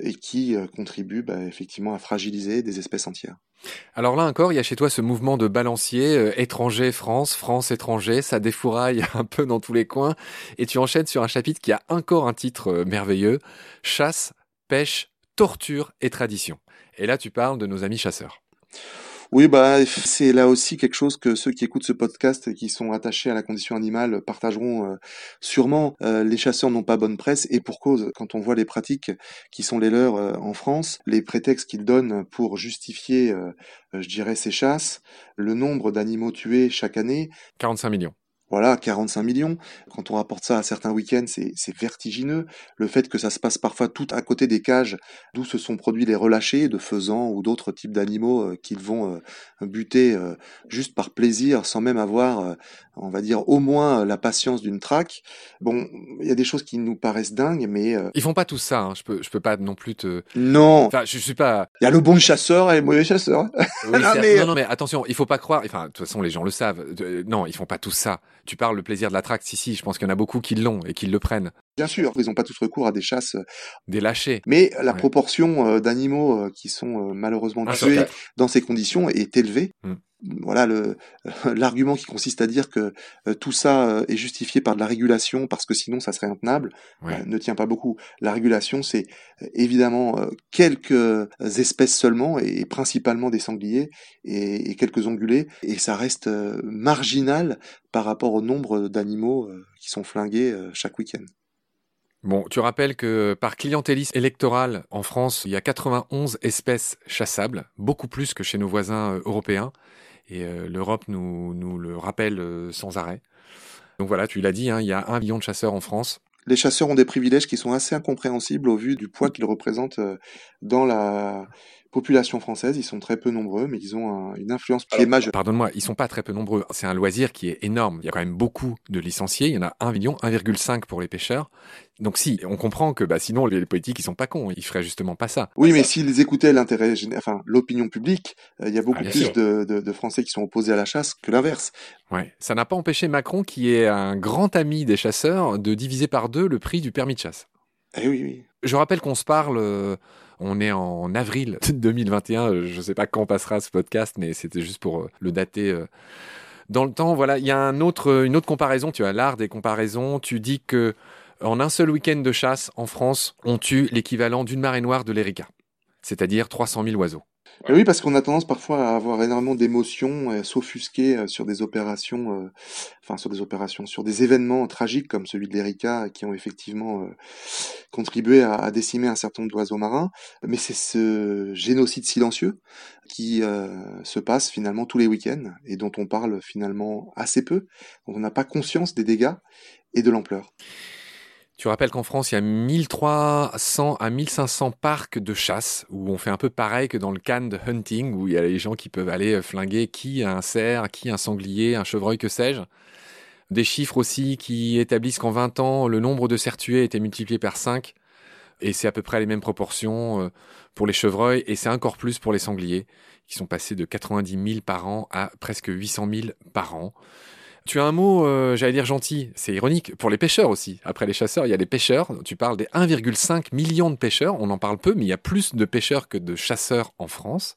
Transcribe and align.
et 0.04 0.14
qui 0.14 0.56
contribue 0.76 1.22
bah, 1.22 1.44
effectivement 1.44 1.94
à 1.94 2.00
fragiliser 2.00 2.62
des 2.62 2.80
espèces 2.80 3.08
entières. 3.08 3.38
Alors 3.96 4.16
là 4.16 4.26
encore, 4.26 4.54
il 4.54 4.56
y 4.56 4.60
a 4.60 4.64
chez 4.64 4.76
toi 4.76 4.90
ce 4.90 5.02
mouvement 5.02 5.38
de 5.38 5.48
balancier, 5.48 6.16
euh, 6.16 6.40
étranger, 6.40 6.92
France, 6.92 7.34
France, 7.34 7.72
étranger, 7.72 8.22
ça 8.22 8.40
défouraille 8.40 9.04
un 9.14 9.24
peu 9.24 9.46
dans 9.46 9.60
tous 9.60 9.74
les 9.74 9.88
coins, 9.88 10.16
et 10.58 10.66
tu 10.66 10.78
enchaînes 10.78 11.08
sur 11.08 11.24
un 11.24 11.28
chapitre 11.28 11.62
qui 11.62 11.72
a 11.72 11.82
encore 11.90 12.28
un 12.28 12.34
titre 12.34 12.70
euh, 12.70 12.86
merveilleux, 12.86 13.40
Chasse, 13.84 14.34
pêche, 14.68 15.10
torture 15.36 15.92
et 16.02 16.10
tradition. 16.10 16.60
Et 16.98 17.06
là, 17.06 17.18
tu 17.18 17.32
parles 17.32 17.58
de 17.58 17.68
nos 17.68 17.84
amis 17.84 17.98
chasseurs. 17.98 18.42
Oui, 19.32 19.48
bah 19.48 19.86
c'est 19.86 20.32
là 20.32 20.48
aussi 20.48 20.78
quelque 20.78 20.94
chose 20.94 21.18
que 21.18 21.36
ceux 21.36 21.52
qui 21.52 21.66
écoutent 21.66 21.84
ce 21.84 21.94
podcast 21.94 22.48
et 22.48 22.54
qui 22.54 22.70
sont 22.70 22.94
attachés 22.94 23.30
à 23.30 23.34
la 23.34 23.44
condition 23.44 23.76
animale 23.76 24.22
partageront 24.22 24.92
euh, 24.92 24.96
sûrement. 25.42 25.96
Euh, 26.02 26.24
les 26.24 26.38
chasseurs 26.38 26.72
n'ont 26.72 26.84
pas 26.84 26.98
bonne 26.98 27.18
presse 27.18 27.48
et 27.52 27.60
pour 27.60 27.80
cause. 27.80 28.12
Quand 28.16 28.36
on 28.36 28.40
voit 28.40 28.56
les 28.56 28.66
pratiques 28.66 29.12
qui 29.52 29.64
sont 29.64 29.80
les 29.80 29.90
leurs 29.90 30.16
euh, 30.16 30.34
en 30.36 30.54
France, 30.54 31.00
les 31.06 31.22
prétextes 31.22 31.70
qu'ils 31.70 31.84
donnent 31.84 32.26
pour 32.26 32.58
justifier, 32.58 33.34
je 33.94 34.08
dirais, 34.08 34.36
ces 34.36 34.52
chasses, 34.52 35.02
le 35.36 35.54
nombre 35.54 35.92
d'animaux 35.92 36.32
tués 36.32 36.70
chaque 36.70 36.98
année. 36.98 37.30
45 37.60 37.90
millions. 37.90 38.14
Voilà, 38.50 38.78
45 38.78 39.24
millions. 39.24 39.58
Quand 39.90 40.10
on 40.10 40.16
rapporte 40.16 40.46
ça 40.46 40.58
à 40.58 40.64
certains 40.64 40.92
week-ends, 40.92 41.26
c'est 41.28 41.78
vertigineux. 41.78 42.46
Le 42.78 42.88
fait 42.88 43.10
que 43.10 43.18
ça 43.18 43.30
se 43.30 43.40
passe 43.40 43.58
parfois 43.58 43.90
tout 43.90 44.08
à 44.12 44.22
côté 44.22 44.48
des 44.48 44.62
cages 44.62 44.98
d'où 45.34 45.44
se 45.44 45.58
sont 45.58 45.76
produits 45.76 46.06
les 46.06 46.16
relâchés 46.16 46.70
de 46.70 46.78
faisans 46.78 47.30
ou 47.30 47.42
d'autres 47.42 47.74
types 47.74 47.92
d'animaux 47.92 48.44
euh, 48.44 48.56
qu'ils 48.56 48.80
vont 48.80 49.16
euh, 49.16 49.66
buter 49.66 50.16
euh, 50.16 50.36
juste 50.70 50.96
par 50.96 51.10
plaisir, 51.10 51.66
sans 51.66 51.82
même 51.82 51.98
avoir, 51.98 52.56
on 52.96 53.10
va 53.10 53.22
dire, 53.22 53.48
au 53.50 53.60
moins 53.60 54.06
la 54.06 54.18
patience 54.18 54.62
d'une 54.62 54.80
traque. 54.80 55.24
Bon, 55.60 55.88
il 56.22 56.28
y 56.28 56.32
a 56.32 56.36
des 56.36 56.44
choses 56.44 56.64
qui 56.64 56.78
nous 56.78 56.96
paraissent 56.96 57.34
dingues, 57.34 57.68
mais... 57.68 57.96
Ils 58.14 58.22
font 58.22 58.34
pas 58.34 58.46
tout 58.46 58.58
ça, 58.58 58.82
hein. 58.82 58.94
je, 58.96 59.04
peux, 59.04 59.22
je 59.22 59.30
peux 59.30 59.40
pas 59.40 59.58
non 59.58 59.76
plus 59.76 59.96
te... 59.96 60.24
Non 60.36 60.86
Enfin, 60.86 61.04
je, 61.06 61.18
suis 61.18 61.34
pas... 61.34 61.68
Il 61.82 61.86
y 61.86 61.88
a 61.88 61.92
le 61.92 62.00
bon 62.00 62.20
chasseur 62.20 62.72
et 62.72 62.78
le 62.78 62.86
mauvais 62.86 63.04
chasseur. 63.04 63.44
non, 63.92 64.00
mais... 64.22 64.46
non, 64.46 64.56
mais 64.56 64.66
attention, 64.66 65.06
il 65.08 65.16
faut 65.16 65.26
pas 65.26 65.38
croire... 65.38 65.64
Enfin, 65.66 65.84
de 65.84 65.88
toute 65.88 66.06
façon, 66.06 66.22
les 66.22 66.30
gens 66.30 66.44
le 66.44 66.52
savent. 66.52 66.86
Non, 67.28 67.46
ils 67.46 67.56
font 67.56 67.66
pas 67.66 67.78
tout 67.78 67.92
ça 67.92 68.22
tu 68.48 68.58
parles 68.58 68.76
le 68.76 68.82
plaisir 68.82 69.10
de 69.10 69.14
la 69.14 69.22
traque, 69.22 69.44
si, 69.44 69.56
si, 69.58 69.76
je 69.76 69.84
pense 69.84 69.98
qu'il 69.98 70.08
y 70.08 70.10
en 70.10 70.14
a 70.14 70.16
beaucoup 70.16 70.42
qui 70.42 70.56
l'ont 70.56 70.80
et 70.86 70.94
qui 70.94 71.06
le 71.06 71.20
prennent. 71.20 71.52
Bien 71.76 71.86
sûr, 71.86 72.12
ils 72.16 72.26
n'ont 72.26 72.34
pas 72.34 72.44
tous 72.44 72.58
recours 72.58 72.88
à 72.88 72.92
des 72.92 73.02
chasses. 73.02 73.36
Euh, 73.36 73.44
des 73.88 74.00
lâchés. 74.00 74.42
Mais 74.48 74.72
la 74.82 74.94
proportion 74.94 75.68
euh, 75.68 75.80
d'animaux 75.80 76.46
euh, 76.46 76.50
qui 76.56 76.70
sont 76.70 77.14
malheureusement 77.14 77.66
ah, 77.68 77.76
tués 77.76 78.06
dans 78.38 78.48
ces 78.48 78.62
conditions 78.62 79.10
est 79.10 79.38
élevée. 79.38 79.72
Hmm 79.84 79.96
voilà 80.22 80.66
le 80.66 80.98
l'argument 81.56 81.96
qui 81.96 82.06
consiste 82.06 82.42
à 82.42 82.48
dire 82.48 82.70
que 82.70 82.94
euh, 83.28 83.34
tout 83.34 83.52
ça 83.52 83.88
euh, 83.88 84.06
est 84.08 84.18
justifié 84.18 84.62
par 84.62 84.76
de 84.76 84.80
la 84.80 84.88
régulation 84.88 85.48
parce 85.48 85.66
que 85.66 85.74
sinon 85.74 86.00
ça 86.00 86.12
serait 86.12 86.28
intenable 86.28 86.74
euh, 87.04 87.24
ne 87.26 87.38
tient 87.38 87.56
pas 87.56 87.66
beaucoup. 87.66 87.98
La 88.22 88.34
régulation 88.34 88.82
c'est 88.84 89.06
évidemment 89.54 90.16
quelques 90.52 91.28
espèces 91.40 91.96
seulement 91.96 92.40
et, 92.40 92.66
principalement 92.66 93.30
des 93.30 93.40
sangliers 93.40 93.90
et, 94.24 94.72
et, 94.72 94.76
quelques 94.76 95.08
ongulés 95.08 95.48
et 95.62 95.78
ça 95.78 95.96
reste 95.96 96.28
marginal 96.64 97.60
par 97.92 98.06
rapport 98.06 98.34
au 98.34 98.42
nombre 98.42 98.88
d'animaux 98.88 99.50
qui 99.80 99.90
sont 99.90 100.04
flingués 100.04 100.56
chaque 100.74 100.98
week-end. 100.98 101.24
Bon, 102.24 102.44
tu 102.50 102.60
rappelles 102.60 102.96
que 102.96 103.36
par 103.40 103.56
clientélisme 103.56 104.18
électoral 104.18 104.86
en 104.90 105.04
France, 105.04 105.44
il 105.46 105.52
y 105.52 105.56
a 105.56 105.62
91 105.62 106.40
espèces 106.42 106.98
chassables, 107.06 107.70
beaucoup 107.78 108.08
plus 108.08 108.34
que 108.34 108.44
chez 108.44 108.58
nos 108.58 108.68
voisins 108.68 109.22
européens. 109.26 109.72
Et 110.30 110.44
euh, 110.44 110.68
l'Europe 110.68 111.06
nous, 111.08 111.54
nous 111.54 111.78
le 111.78 111.98
rappelle 111.98 112.40
euh, 112.40 112.72
sans 112.72 112.98
arrêt. 112.98 113.22
Donc 114.00 114.08
voilà, 114.08 114.28
tu 114.28 114.42
l'as 114.42 114.52
dit, 114.52 114.70
hein, 114.70 114.82
il 114.82 114.88
y 114.88 114.94
a 114.94 115.06
un 115.08 115.20
million 115.20 115.38
de 115.38 115.44
chasseurs 115.44 115.74
en 115.74 115.82
France. 115.82 116.20
Les 116.46 116.56
chasseurs 116.56 116.90
ont 116.90 116.96
des 116.96 117.06
privilèges 117.06 117.48
qui 117.48 117.58
sont 117.58 117.74
assez 117.74 117.96
incompréhensibles 117.96 118.70
au 118.70 118.78
vu 118.78 118.96
du 118.96 119.10
poids 119.10 119.30
qu'ils 119.30 119.46
représentent 119.46 120.00
euh, 120.00 120.18
dans 120.62 120.86
la 120.86 121.48
population 121.98 122.40
française. 122.40 122.78
Ils 122.78 122.84
sont 122.84 123.00
très 123.00 123.18
peu 123.18 123.32
nombreux, 123.32 123.66
mais 123.66 123.80
ils 123.82 123.96
ont 123.96 124.36
une 124.36 124.52
influence 124.52 124.86
qui 124.86 125.02
est 125.02 125.08
majeure. 125.08 125.32
Pardonne-moi, 125.32 125.72
ils 125.74 125.82
sont 125.82 125.96
pas 125.96 126.08
très 126.08 126.22
peu 126.22 126.32
nombreux. 126.32 126.64
C'est 126.70 126.86
un 126.86 126.94
loisir 126.94 127.32
qui 127.32 127.50
est 127.50 127.58
énorme. 127.64 127.98
Il 128.04 128.06
y 128.06 128.10
a 128.10 128.12
quand 128.12 128.20
même 128.20 128.38
beaucoup 128.38 128.76
de 128.90 129.00
licenciés. 129.00 129.48
Il 129.48 129.56
y 129.56 129.58
en 129.58 129.64
a 129.64 129.76
1 129.80 129.92
million, 129.94 130.14
1,5 130.22 130.86
pour 130.86 131.02
les 131.02 131.08
pêcheurs. 131.08 131.50
Donc 132.00 132.20
si, 132.20 132.40
on 132.48 132.56
comprend 132.56 132.94
que 132.94 133.04
bah, 133.04 133.18
sinon 133.18 133.48
les 133.48 133.66
politiques 133.66 133.98
ils 133.98 134.04
sont 134.04 134.14
pas 134.14 134.28
cons, 134.28 134.52
ils 134.56 134.64
feraient 134.64 134.84
justement 134.84 135.16
pas 135.16 135.28
ça. 135.28 135.50
Oui, 135.56 135.72
mais 135.72 135.82
s'ils 135.82 136.22
écoutaient 136.22 136.54
l'intérêt, 136.54 136.94
enfin 137.16 137.42
l'opinion 137.46 137.90
publique, 137.90 138.36
euh, 138.62 138.70
il 138.70 138.76
y 138.76 138.78
a 138.78 138.84
beaucoup 138.84 139.02
ah, 139.04 139.10
plus 139.10 139.32
de, 139.32 139.64
de, 139.64 139.92
Français 139.92 140.24
qui 140.24 140.30
sont 140.30 140.44
opposés 140.44 140.72
à 140.72 140.76
la 140.76 140.86
chasse 140.86 141.16
que 141.16 141.32
l'inverse. 141.32 141.72
Ouais, 142.12 142.36
ça 142.38 142.54
n'a 142.54 142.66
pas 142.66 142.76
empêché 142.76 143.08
Macron, 143.08 143.42
qui 143.42 143.74
est 143.74 143.88
un 143.88 144.16
grand 144.16 144.56
ami 144.56 144.86
des 144.86 144.98
chasseurs, 144.98 145.58
de 145.58 145.74
diviser 145.74 146.06
par 146.06 146.30
deux 146.30 146.48
le 146.48 146.60
prix 146.60 146.80
du 146.80 146.92
permis 146.92 147.16
de 147.16 147.20
chasse. 147.20 147.48
Eh 148.00 148.08
oui, 148.08 148.22
oui. 148.24 148.44
Je 148.62 148.76
rappelle 148.76 149.02
qu'on 149.02 149.16
se 149.16 149.24
parle. 149.24 149.58
Euh, 149.58 149.96
on 150.40 150.60
est 150.60 150.72
en 150.72 151.14
avril 151.16 151.60
2021. 151.74 152.66
Je 152.66 152.78
ne 152.78 152.82
sais 152.82 152.94
pas 152.94 153.08
quand 153.08 153.26
passera 153.26 153.60
ce 153.60 153.70
podcast, 153.70 154.16
mais 154.18 154.34
c'était 154.34 154.62
juste 154.62 154.80
pour 154.80 155.02
euh, 155.02 155.12
le 155.20 155.32
dater 155.32 155.76
dans 156.70 156.86
le 156.86 156.92
temps. 156.92 157.16
Voilà, 157.16 157.38
il 157.38 157.46
y 157.46 157.52
a 157.52 157.60
une 157.60 157.84
autre 157.84 158.46
comparaison. 158.46 158.92
Tu 158.92 159.06
as 159.06 159.14
l'art 159.14 159.38
des 159.38 159.48
comparaisons. 159.48 160.20
Tu 160.20 160.40
dis 160.40 160.60
que 160.60 160.94
en 161.42 161.60
un 161.60 161.70
seul 161.70 161.90
week-end 161.90 162.18
de 162.18 162.32
chasse 162.32 162.72
en 162.76 162.88
France, 162.88 163.36
on 163.44 163.58
tue 163.58 163.90
l'équivalent 163.92 164.44
d'une 164.44 164.60
marée 164.60 164.82
noire 164.82 165.04
de 165.04 165.12
l'Erika, 165.12 165.48
c'est-à-dire 166.02 166.50
300 166.50 166.84
000 166.84 166.96
oiseaux. 166.96 167.24
Oui, 167.70 167.84
parce 167.84 168.02
qu'on 168.02 168.16
a 168.16 168.22
tendance 168.22 168.48
parfois 168.48 168.90
à 168.90 168.96
avoir 168.96 169.22
énormément 169.24 169.56
d'émotions, 169.56 170.30
à 170.30 170.44
s'offusquer 170.44 171.18
euh, 171.18 171.28
sur 171.28 171.46
des 171.46 171.62
opérations, 171.62 172.44
euh, 172.44 172.52
enfin 173.04 173.18
sur 173.18 173.30
des 173.30 173.42
opérations, 173.42 173.86
sur 173.86 174.04
des 174.04 174.24
événements 174.24 174.68
tragiques 174.68 175.08
comme 175.08 175.26
celui 175.26 175.48
de 175.48 175.54
l'Erika, 175.54 176.10
qui 176.10 176.26
ont 176.26 176.34
effectivement 176.34 177.04
euh, 177.04 177.10
contribué 177.92 178.42
à, 178.42 178.72
décimer 178.72 179.08
un 179.08 179.16
certain 179.16 179.42
nombre 179.42 179.52
d'oiseaux 179.52 179.78
marins. 179.78 180.12
Mais 180.44 180.58
c'est 180.58 180.74
ce 180.74 181.52
génocide 181.54 182.06
silencieux 182.06 182.60
qui 183.10 183.42
se 184.04 184.20
passe 184.20 184.50
finalement 184.50 184.86
tous 184.86 184.98
les 184.98 185.08
week-ends 185.08 185.52
et 185.66 185.78
dont 185.78 185.92
on 185.98 186.06
parle 186.06 186.42
finalement 186.42 187.14
assez 187.16 187.42
peu. 187.42 187.66
on 188.06 188.20
n'a 188.20 188.32
pas 188.32 188.44
conscience 188.44 188.94
des 188.94 189.06
dégâts 189.06 189.34
et 189.94 190.02
de 190.02 190.12
l'ampleur. 190.12 190.54
Tu 191.58 191.68
rappelles 191.68 191.90
qu'en 191.90 192.04
France, 192.04 192.32
il 192.32 192.36
y 192.36 192.38
a 192.38 192.42
1300 192.42 193.96
à 193.96 194.10
1500 194.12 194.72
parcs 194.72 195.18
de 195.18 195.34
chasse 195.34 195.88
où 195.90 196.12
on 196.12 196.20
fait 196.20 196.30
un 196.30 196.38
peu 196.38 196.52
pareil 196.52 196.88
que 196.88 197.00
dans 197.00 197.10
le 197.10 197.20
can 197.20 197.42
de 197.42 197.58
hunting 197.66 198.14
où 198.14 198.28
il 198.28 198.36
y 198.36 198.38
a 198.38 198.44
les 198.44 198.60
gens 198.60 198.76
qui 198.76 198.90
peuvent 198.90 199.10
aller 199.10 199.34
euh, 199.34 199.42
flinguer 199.42 199.88
qui 199.88 200.24
un 200.24 200.44
cerf, 200.44 200.88
qui 200.90 201.10
un 201.10 201.18
sanglier, 201.18 201.76
un 201.76 201.84
chevreuil, 201.84 202.20
que 202.20 202.28
sais-je. 202.28 202.62
Des 203.50 203.64
chiffres 203.64 203.98
aussi 203.98 204.38
qui 204.38 204.78
établissent 204.78 205.18
qu'en 205.18 205.32
20 205.32 205.60
ans, 205.60 205.88
le 205.88 206.00
nombre 206.00 206.28
de 206.28 206.38
cerfs 206.38 206.58
tués 206.58 206.82
a 206.82 206.84
été 206.84 207.00
multiplié 207.00 207.40
par 207.40 207.58
5 207.58 207.96
et 208.62 208.72
c'est 208.72 208.88
à 208.88 208.92
peu 208.92 209.02
près 209.02 209.20
les 209.20 209.26
mêmes 209.26 209.42
proportions 209.42 210.22
euh, 210.22 210.30
pour 210.76 210.86
les 210.86 210.94
chevreuils 210.94 211.44
et 211.48 211.56
c'est 211.56 211.70
encore 211.70 211.98
plus 211.98 212.20
pour 212.20 212.34
les 212.34 212.40
sangliers 212.40 212.86
qui 213.28 213.34
sont 213.34 213.48
passés 213.48 213.74
de 213.74 213.84
90 213.84 214.52
000 214.54 214.62
par 214.64 214.88
an 214.88 215.08
à 215.10 215.32
presque 215.40 215.68
800 215.70 216.08
000 216.14 216.28
par 216.54 216.76
an. 216.76 216.94
Tu 217.68 217.82
as 217.82 217.84
un 217.84 217.92
mot, 217.92 218.26
euh, 218.26 218.56
j'allais 218.56 218.72
dire 218.72 218.86
gentil, 218.86 219.30
c'est 219.36 219.54
ironique, 219.54 219.94
pour 219.98 220.10
les 220.10 220.18
pêcheurs 220.18 220.50
aussi. 220.50 220.80
Après 220.86 221.06
les 221.06 221.12
chasseurs, 221.12 221.46
il 221.46 221.50
y 221.50 221.54
a 221.54 221.58
les 221.58 221.66
pêcheurs. 221.66 222.08
Tu 222.24 222.38
parles 222.38 222.56
des 222.56 222.68
1,5 222.74 223.54
million 223.54 223.90
de 223.90 223.98
pêcheurs, 223.98 224.40
on 224.40 224.50
en 224.50 224.58
parle 224.58 224.78
peu, 224.78 224.94
mais 224.96 225.04
il 225.04 225.10
y 225.10 225.14
a 225.14 225.18
plus 225.18 225.54
de 225.54 225.66
pêcheurs 225.66 226.08
que 226.08 226.18
de 226.18 226.36
chasseurs 226.36 226.94
en 226.98 227.08
France. 227.08 227.56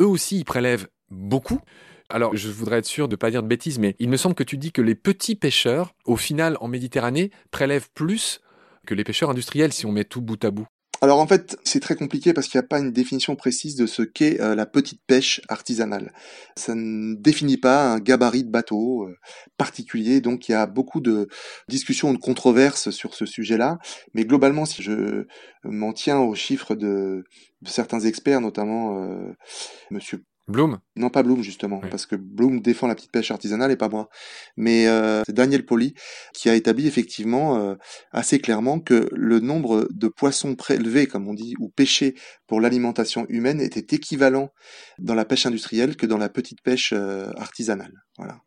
Eux 0.00 0.06
aussi, 0.06 0.38
ils 0.38 0.44
prélèvent 0.44 0.88
beaucoup. 1.10 1.60
Alors, 2.08 2.36
je 2.36 2.48
voudrais 2.48 2.78
être 2.78 2.86
sûr 2.86 3.06
de 3.06 3.12
ne 3.12 3.16
pas 3.16 3.30
dire 3.30 3.44
de 3.44 3.48
bêtises, 3.48 3.78
mais 3.78 3.94
il 4.00 4.08
me 4.08 4.16
semble 4.16 4.34
que 4.34 4.42
tu 4.42 4.58
dis 4.58 4.72
que 4.72 4.82
les 4.82 4.96
petits 4.96 5.36
pêcheurs, 5.36 5.94
au 6.06 6.16
final, 6.16 6.56
en 6.60 6.66
Méditerranée, 6.66 7.30
prélèvent 7.52 7.90
plus 7.94 8.40
que 8.84 8.94
les 8.94 9.04
pêcheurs 9.04 9.30
industriels 9.30 9.72
si 9.72 9.86
on 9.86 9.92
met 9.92 10.04
tout 10.04 10.22
bout 10.22 10.44
à 10.44 10.50
bout. 10.50 10.66
Alors 11.02 11.18
en 11.18 11.26
fait, 11.26 11.56
c'est 11.64 11.80
très 11.80 11.96
compliqué 11.96 12.34
parce 12.34 12.46
qu'il 12.46 12.58
n'y 12.58 12.64
a 12.64 12.68
pas 12.68 12.78
une 12.78 12.92
définition 12.92 13.34
précise 13.34 13.74
de 13.74 13.86
ce 13.86 14.02
qu'est 14.02 14.38
euh, 14.40 14.54
la 14.54 14.66
petite 14.66 15.00
pêche 15.06 15.40
artisanale. 15.48 16.12
Ça 16.56 16.74
ne 16.74 17.14
définit 17.14 17.56
pas 17.56 17.90
un 17.92 17.98
gabarit 18.00 18.44
de 18.44 18.50
bateau 18.50 19.04
euh, 19.04 19.16
particulier, 19.56 20.20
donc 20.20 20.48
il 20.48 20.52
y 20.52 20.54
a 20.54 20.66
beaucoup 20.66 21.00
de 21.00 21.28
discussions, 21.68 22.12
de 22.12 22.18
controverses 22.18 22.90
sur 22.90 23.14
ce 23.14 23.24
sujet-là. 23.24 23.78
Mais 24.12 24.26
globalement, 24.26 24.66
si 24.66 24.82
je 24.82 25.24
m'en 25.64 25.94
tiens 25.94 26.18
aux 26.18 26.34
chiffres 26.34 26.74
de, 26.74 27.24
certains 27.64 28.00
experts, 28.00 28.42
notamment 28.42 29.02
euh, 29.02 29.32
Monsieur 29.90 30.22
Bloom? 30.50 30.78
Non, 30.96 31.08
pas 31.08 31.22
Bloom, 31.22 31.42
justement, 31.42 31.80
parce 31.90 32.04
que 32.04 32.16
Bloom 32.16 32.60
défend 32.60 32.86
la 32.86 32.94
petite 32.94 33.12
pêche 33.12 33.30
artisanale 33.30 33.70
et 33.70 33.76
pas 33.76 33.88
moi. 33.88 34.08
Mais 34.56 34.86
euh, 34.86 35.22
c'est 35.26 35.32
Daniel 35.32 35.64
Poli 35.64 35.94
qui 36.34 36.50
a 36.50 36.54
établi 36.54 36.86
effectivement 36.86 37.56
euh, 37.56 37.76
assez 38.12 38.38
clairement 38.38 38.80
que 38.80 39.08
le 39.12 39.40
nombre 39.40 39.88
de 39.90 40.08
poissons 40.08 40.56
prélevés, 40.56 41.06
comme 41.06 41.28
on 41.28 41.34
dit, 41.34 41.54
ou 41.58 41.68
pêchés 41.68 42.14
pour 42.46 42.60
l'alimentation 42.60 43.26
humaine 43.28 43.60
était 43.60 43.96
équivalent 43.96 44.50
dans 44.98 45.14
la 45.14 45.24
pêche 45.24 45.46
industrielle 45.46 45.96
que 45.96 46.06
dans 46.06 46.18
la 46.18 46.28
petite 46.28 46.60
pêche 46.62 46.92
euh, 46.94 47.30
artisanale. 47.36 47.92
Voilà. 48.18 48.40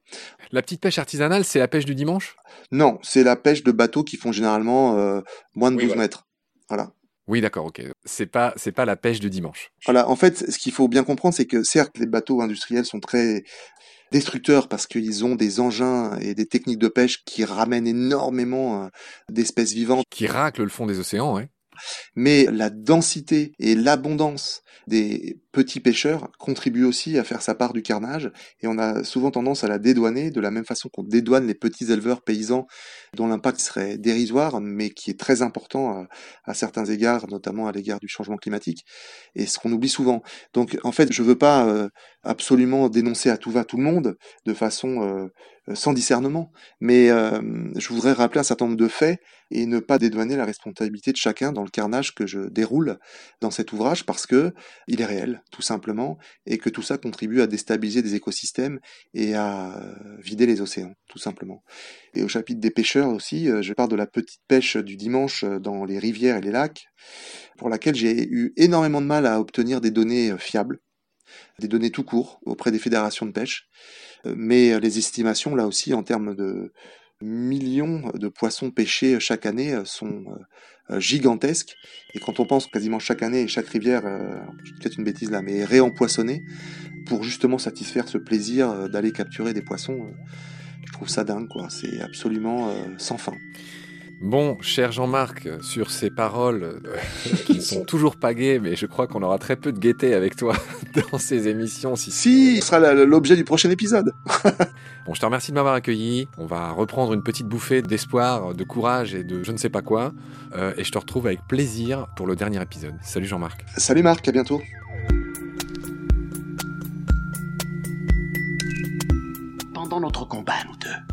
La 0.52 0.62
petite 0.62 0.82
pêche 0.82 1.00
artisanale, 1.00 1.46
c'est 1.46 1.60
la 1.60 1.68
pêche 1.68 1.86
du 1.86 1.96
dimanche? 1.96 2.36
Non, 2.72 3.00
c'est 3.02 3.24
la 3.24 3.36
pêche 3.36 3.64
de 3.64 3.72
bateaux 3.72 4.04
qui 4.04 4.18
font 4.18 4.32
généralement 4.32 5.24
moins 5.56 5.72
de 5.72 5.82
12 5.82 5.96
mètres. 5.96 6.28
Voilà. 6.70 6.92
Oui, 7.28 7.42
d'accord, 7.42 7.66
ok. 7.66 7.82
C'est 8.04 8.26
pas, 8.26 8.54
c'est 8.58 8.72
pas 8.72 8.86
la 8.86 8.96
pêche 8.96 9.20
de 9.20 9.30
dimanche. 9.30 9.72
Voilà. 9.86 10.10
En 10.10 10.16
fait, 10.16 10.52
ce 10.52 10.58
qu'il 10.58 10.74
faut 10.74 10.88
bien 10.88 11.04
comprendre, 11.04 11.34
c'est 11.34 11.46
que 11.46 11.64
certes, 11.64 11.98
les 11.98 12.06
bateaux 12.06 12.42
industriels 12.42 12.86
sont 12.86 13.00
très 13.00 13.44
destructeurs 14.12 14.68
parce 14.68 14.88
qu'ils 14.88 15.26
ont 15.26 15.36
des 15.36 15.60
engins 15.60 16.18
et 16.20 16.36
des 16.36 16.46
techniques 16.46 16.80
de 16.80 16.88
pêche 16.88 17.24
qui 17.26 17.46
ramènent 17.46 17.88
énormément 17.88 18.84
euh, 18.84 18.88
d'espèces 19.30 19.74
vivantes. 19.74 20.06
Qui 20.10 20.28
raclent 20.28 20.64
le 20.64 20.70
fond 20.70 20.86
des 20.86 21.00
océans, 21.00 21.36
ouais. 21.36 21.50
Mais 22.16 22.46
la 22.52 22.70
densité 22.70 23.54
et 23.58 23.76
l'abondance 23.76 24.62
des 24.88 25.42
petits 25.54 25.80
pêcheurs 25.80 26.30
contribuent 26.40 26.84
aussi 26.84 27.18
à 27.18 27.24
faire 27.24 27.42
sa 27.42 27.56
part 27.56 27.72
du 27.72 27.84
carnage 27.84 28.32
et 28.62 28.68
on 28.68 28.78
a 28.78 29.04
souvent 29.04 29.32
tendance 29.32 29.64
à 29.64 29.68
la 29.68 29.78
dédouaner 29.80 30.32
de 30.32 30.42
la 30.42 30.52
même 30.52 30.66
façon 30.66 30.90
qu'on 30.90 31.04
dédouane 31.04 31.48
les 31.48 31.54
petits 31.54 31.92
éleveurs 31.92 32.22
paysans 32.22 32.68
dont 33.16 33.28
l'impact 33.28 33.60
serait 33.60 33.98
dérisoire 33.98 34.60
mais 34.60 34.90
qui 34.90 35.12
est 35.12 35.20
très 35.20 35.42
important 35.44 36.08
à, 36.46 36.54
certains 36.54 36.86
égards, 36.86 37.28
notamment 37.30 37.68
à 37.68 37.72
l'égard 37.72 38.00
du 38.00 38.08
changement 38.08 38.38
climatique 38.38 38.84
et 39.36 39.46
ce 39.46 39.60
qu'on 39.60 39.72
oublie 39.72 39.90
souvent. 39.90 40.24
Donc 40.54 40.78
en 40.84 40.92
fait, 40.92 41.14
je 41.14 41.22
veux 41.22 41.38
pas 41.38 41.68
euh, 41.68 41.88
absolument 42.24 42.90
dénoncer 42.90 43.30
à 43.30 43.38
tout 43.38 43.52
va 43.52 43.64
tout 43.64 43.78
le 43.78 43.84
monde 43.84 44.18
de 44.46 44.54
façon 44.54 45.04
euh, 45.04 45.28
sans 45.74 45.94
discernement. 45.94 46.52
Mais 46.82 47.10
euh, 47.10 47.42
je 47.76 47.90
voudrais 47.90 48.14
rappeler 48.14 48.40
un 48.40 48.44
certain 48.44 48.66
nombre 48.66 48.78
de 48.78 48.88
faits 48.88 49.20
et 49.52 49.66
ne 49.66 49.80
pas 49.80 49.98
dédouaner 49.98 50.36
la 50.36 50.46
responsabilité 50.46 51.12
de 51.12 51.18
chacun 51.18 51.52
dans 51.52 51.64
le 51.64 51.70
carnage 51.70 52.16
que 52.16 52.26
je 52.26 52.40
déroule 52.40 52.98
dans 53.42 53.52
cet 53.52 53.72
ouvrage 53.72 54.06
parce 54.06 54.26
que 54.26 54.54
il 54.88 55.02
est 55.02 55.06
réel, 55.06 55.43
tout 55.52 55.62
simplement, 55.62 56.18
et 56.46 56.58
que 56.58 56.70
tout 56.70 56.82
ça 56.82 56.98
contribue 56.98 57.42
à 57.42 57.48
déstabiliser 57.48 58.02
des 58.02 58.16
écosystèmes 58.16 58.80
et 59.14 59.36
à 59.36 59.96
vider 60.20 60.46
les 60.46 60.62
océans, 60.62 60.94
tout 61.08 61.20
simplement. 61.20 61.64
Et 62.14 62.24
au 62.24 62.28
chapitre 62.28 62.60
des 62.60 62.72
pêcheurs 62.72 63.10
aussi, 63.10 63.50
euh, 63.50 63.62
je 63.62 63.74
parle 63.74 63.90
de 63.90 63.96
la 63.96 64.08
petite 64.08 64.42
pêche 64.48 64.78
du 64.78 64.96
dimanche 64.96 65.44
dans 65.44 65.86
les 65.86 66.00
rivières 66.00 66.38
et 66.38 66.42
les 66.42 66.52
lacs, 66.52 66.88
pour 67.58 67.70
laquelle 67.70 67.96
j'ai 67.96 68.28
eu 68.28 68.54
énormément 68.58 69.02
de 69.02 69.08
mal 69.08 69.26
à 69.26 69.40
obtenir 69.40 69.82
des 69.82 69.92
données 69.92 70.36
fiables, 70.38 70.80
des 71.60 71.68
données 71.68 71.92
tout 71.92 72.04
court 72.04 72.40
auprès 72.46 72.72
des 72.72 72.80
fédérations 72.80 73.26
de 73.26 73.32
pêche. 73.32 73.68
Mais 74.26 74.80
les 74.80 74.98
estimations, 74.98 75.56
là 75.56 75.68
aussi, 75.68 75.94
en 75.94 76.04
termes 76.04 76.36
de 76.36 76.72
millions 77.22 78.12
de 78.14 78.28
poissons 78.28 78.72
pêchés 78.72 79.20
chaque 79.20 79.46
année 79.46 79.82
sont 79.86 80.26
euh, 80.92 81.00
gigantesques. 81.00 81.76
Et 82.14 82.20
quand 82.20 82.42
on 82.42 82.46
pense 82.46 82.68
quasiment 82.68 83.00
chaque 83.00 83.24
année, 83.24 83.48
chaque 83.48 83.68
rivière, 83.68 84.06
euh, 84.06 84.36
peut-être 84.80 84.98
une 84.98 85.06
bêtise 85.06 85.32
là, 85.32 85.42
mais 85.42 85.64
réempoissonnée 85.64 86.44
pour 87.06 87.24
justement 87.24 87.58
satisfaire 87.58 88.08
ce 88.10 88.18
plaisir 88.18 88.70
euh, 88.70 88.88
d'aller 88.90 89.14
capturer 89.14 89.54
des 89.54 89.62
poissons, 89.62 90.12
je 90.86 90.92
trouve 90.92 91.08
ça 91.08 91.24
dingue, 91.24 91.48
quoi. 91.48 91.70
C'est 91.70 92.02
absolument 92.02 92.74
sans 92.98 93.18
fin. 93.18 93.34
Bon, 94.24 94.58
cher 94.62 94.94
Jean-Marc, 94.94 95.50
sur 95.62 95.92
ces 95.92 96.10
paroles 96.10 96.64
euh, 96.64 96.96
qui 97.46 97.56
ne 97.56 97.60
sont 97.60 97.84
toujours 97.84 98.16
pas 98.16 98.34
gaies, 98.34 98.58
mais 98.58 98.78
je 98.78 98.86
crois 98.86 99.06
qu'on 99.06 99.22
aura 99.22 99.38
très 99.38 99.58
peu 99.58 99.74
de 99.74 99.80
gaieté 99.80 100.14
avec 100.14 100.38
toi 100.38 100.56
dans 101.12 101.18
ces 101.18 101.50
émissions. 101.50 101.98
Si, 101.98 102.10
si 102.10 102.62
ce 102.62 102.68
sera 102.68 102.94
l'objet 102.94 103.36
du 103.36 103.44
prochain 103.44 103.70
épisode. 103.70 104.14
bon, 105.06 105.14
je 105.14 105.20
te 105.20 105.26
remercie 105.26 105.52
de 105.52 105.56
m'avoir 105.56 105.74
accueilli. 105.74 106.30
On 106.38 106.46
va 106.46 106.72
reprendre 106.72 107.12
une 107.12 107.22
petite 107.22 107.48
bouffée 107.48 107.82
d'espoir, 107.82 108.56
de 108.56 108.64
courage 108.64 109.14
et 109.14 109.26
de 109.26 109.44
je 109.44 109.52
ne 109.52 109.58
sais 109.58 109.70
pas 109.70 109.82
quoi. 109.82 110.14
Euh, 110.56 110.74
et 110.78 110.86
je 110.86 110.92
te 110.94 110.98
retrouve 110.98 111.28
avec 111.28 111.46
plaisir 111.46 112.08
pour 112.16 112.26
le 112.26 112.38
dernier 112.38 112.62
épisode. 112.62 112.94
Salut 113.02 113.26
Jean-Marc. 113.26 113.66
Salut 113.76 114.04
Marc, 114.04 114.26
à 114.26 114.32
bientôt. 114.32 114.62
Pendant 119.74 120.00
notre 120.00 120.26
combat, 120.26 120.64
nous 120.66 120.78
deux, 120.78 121.13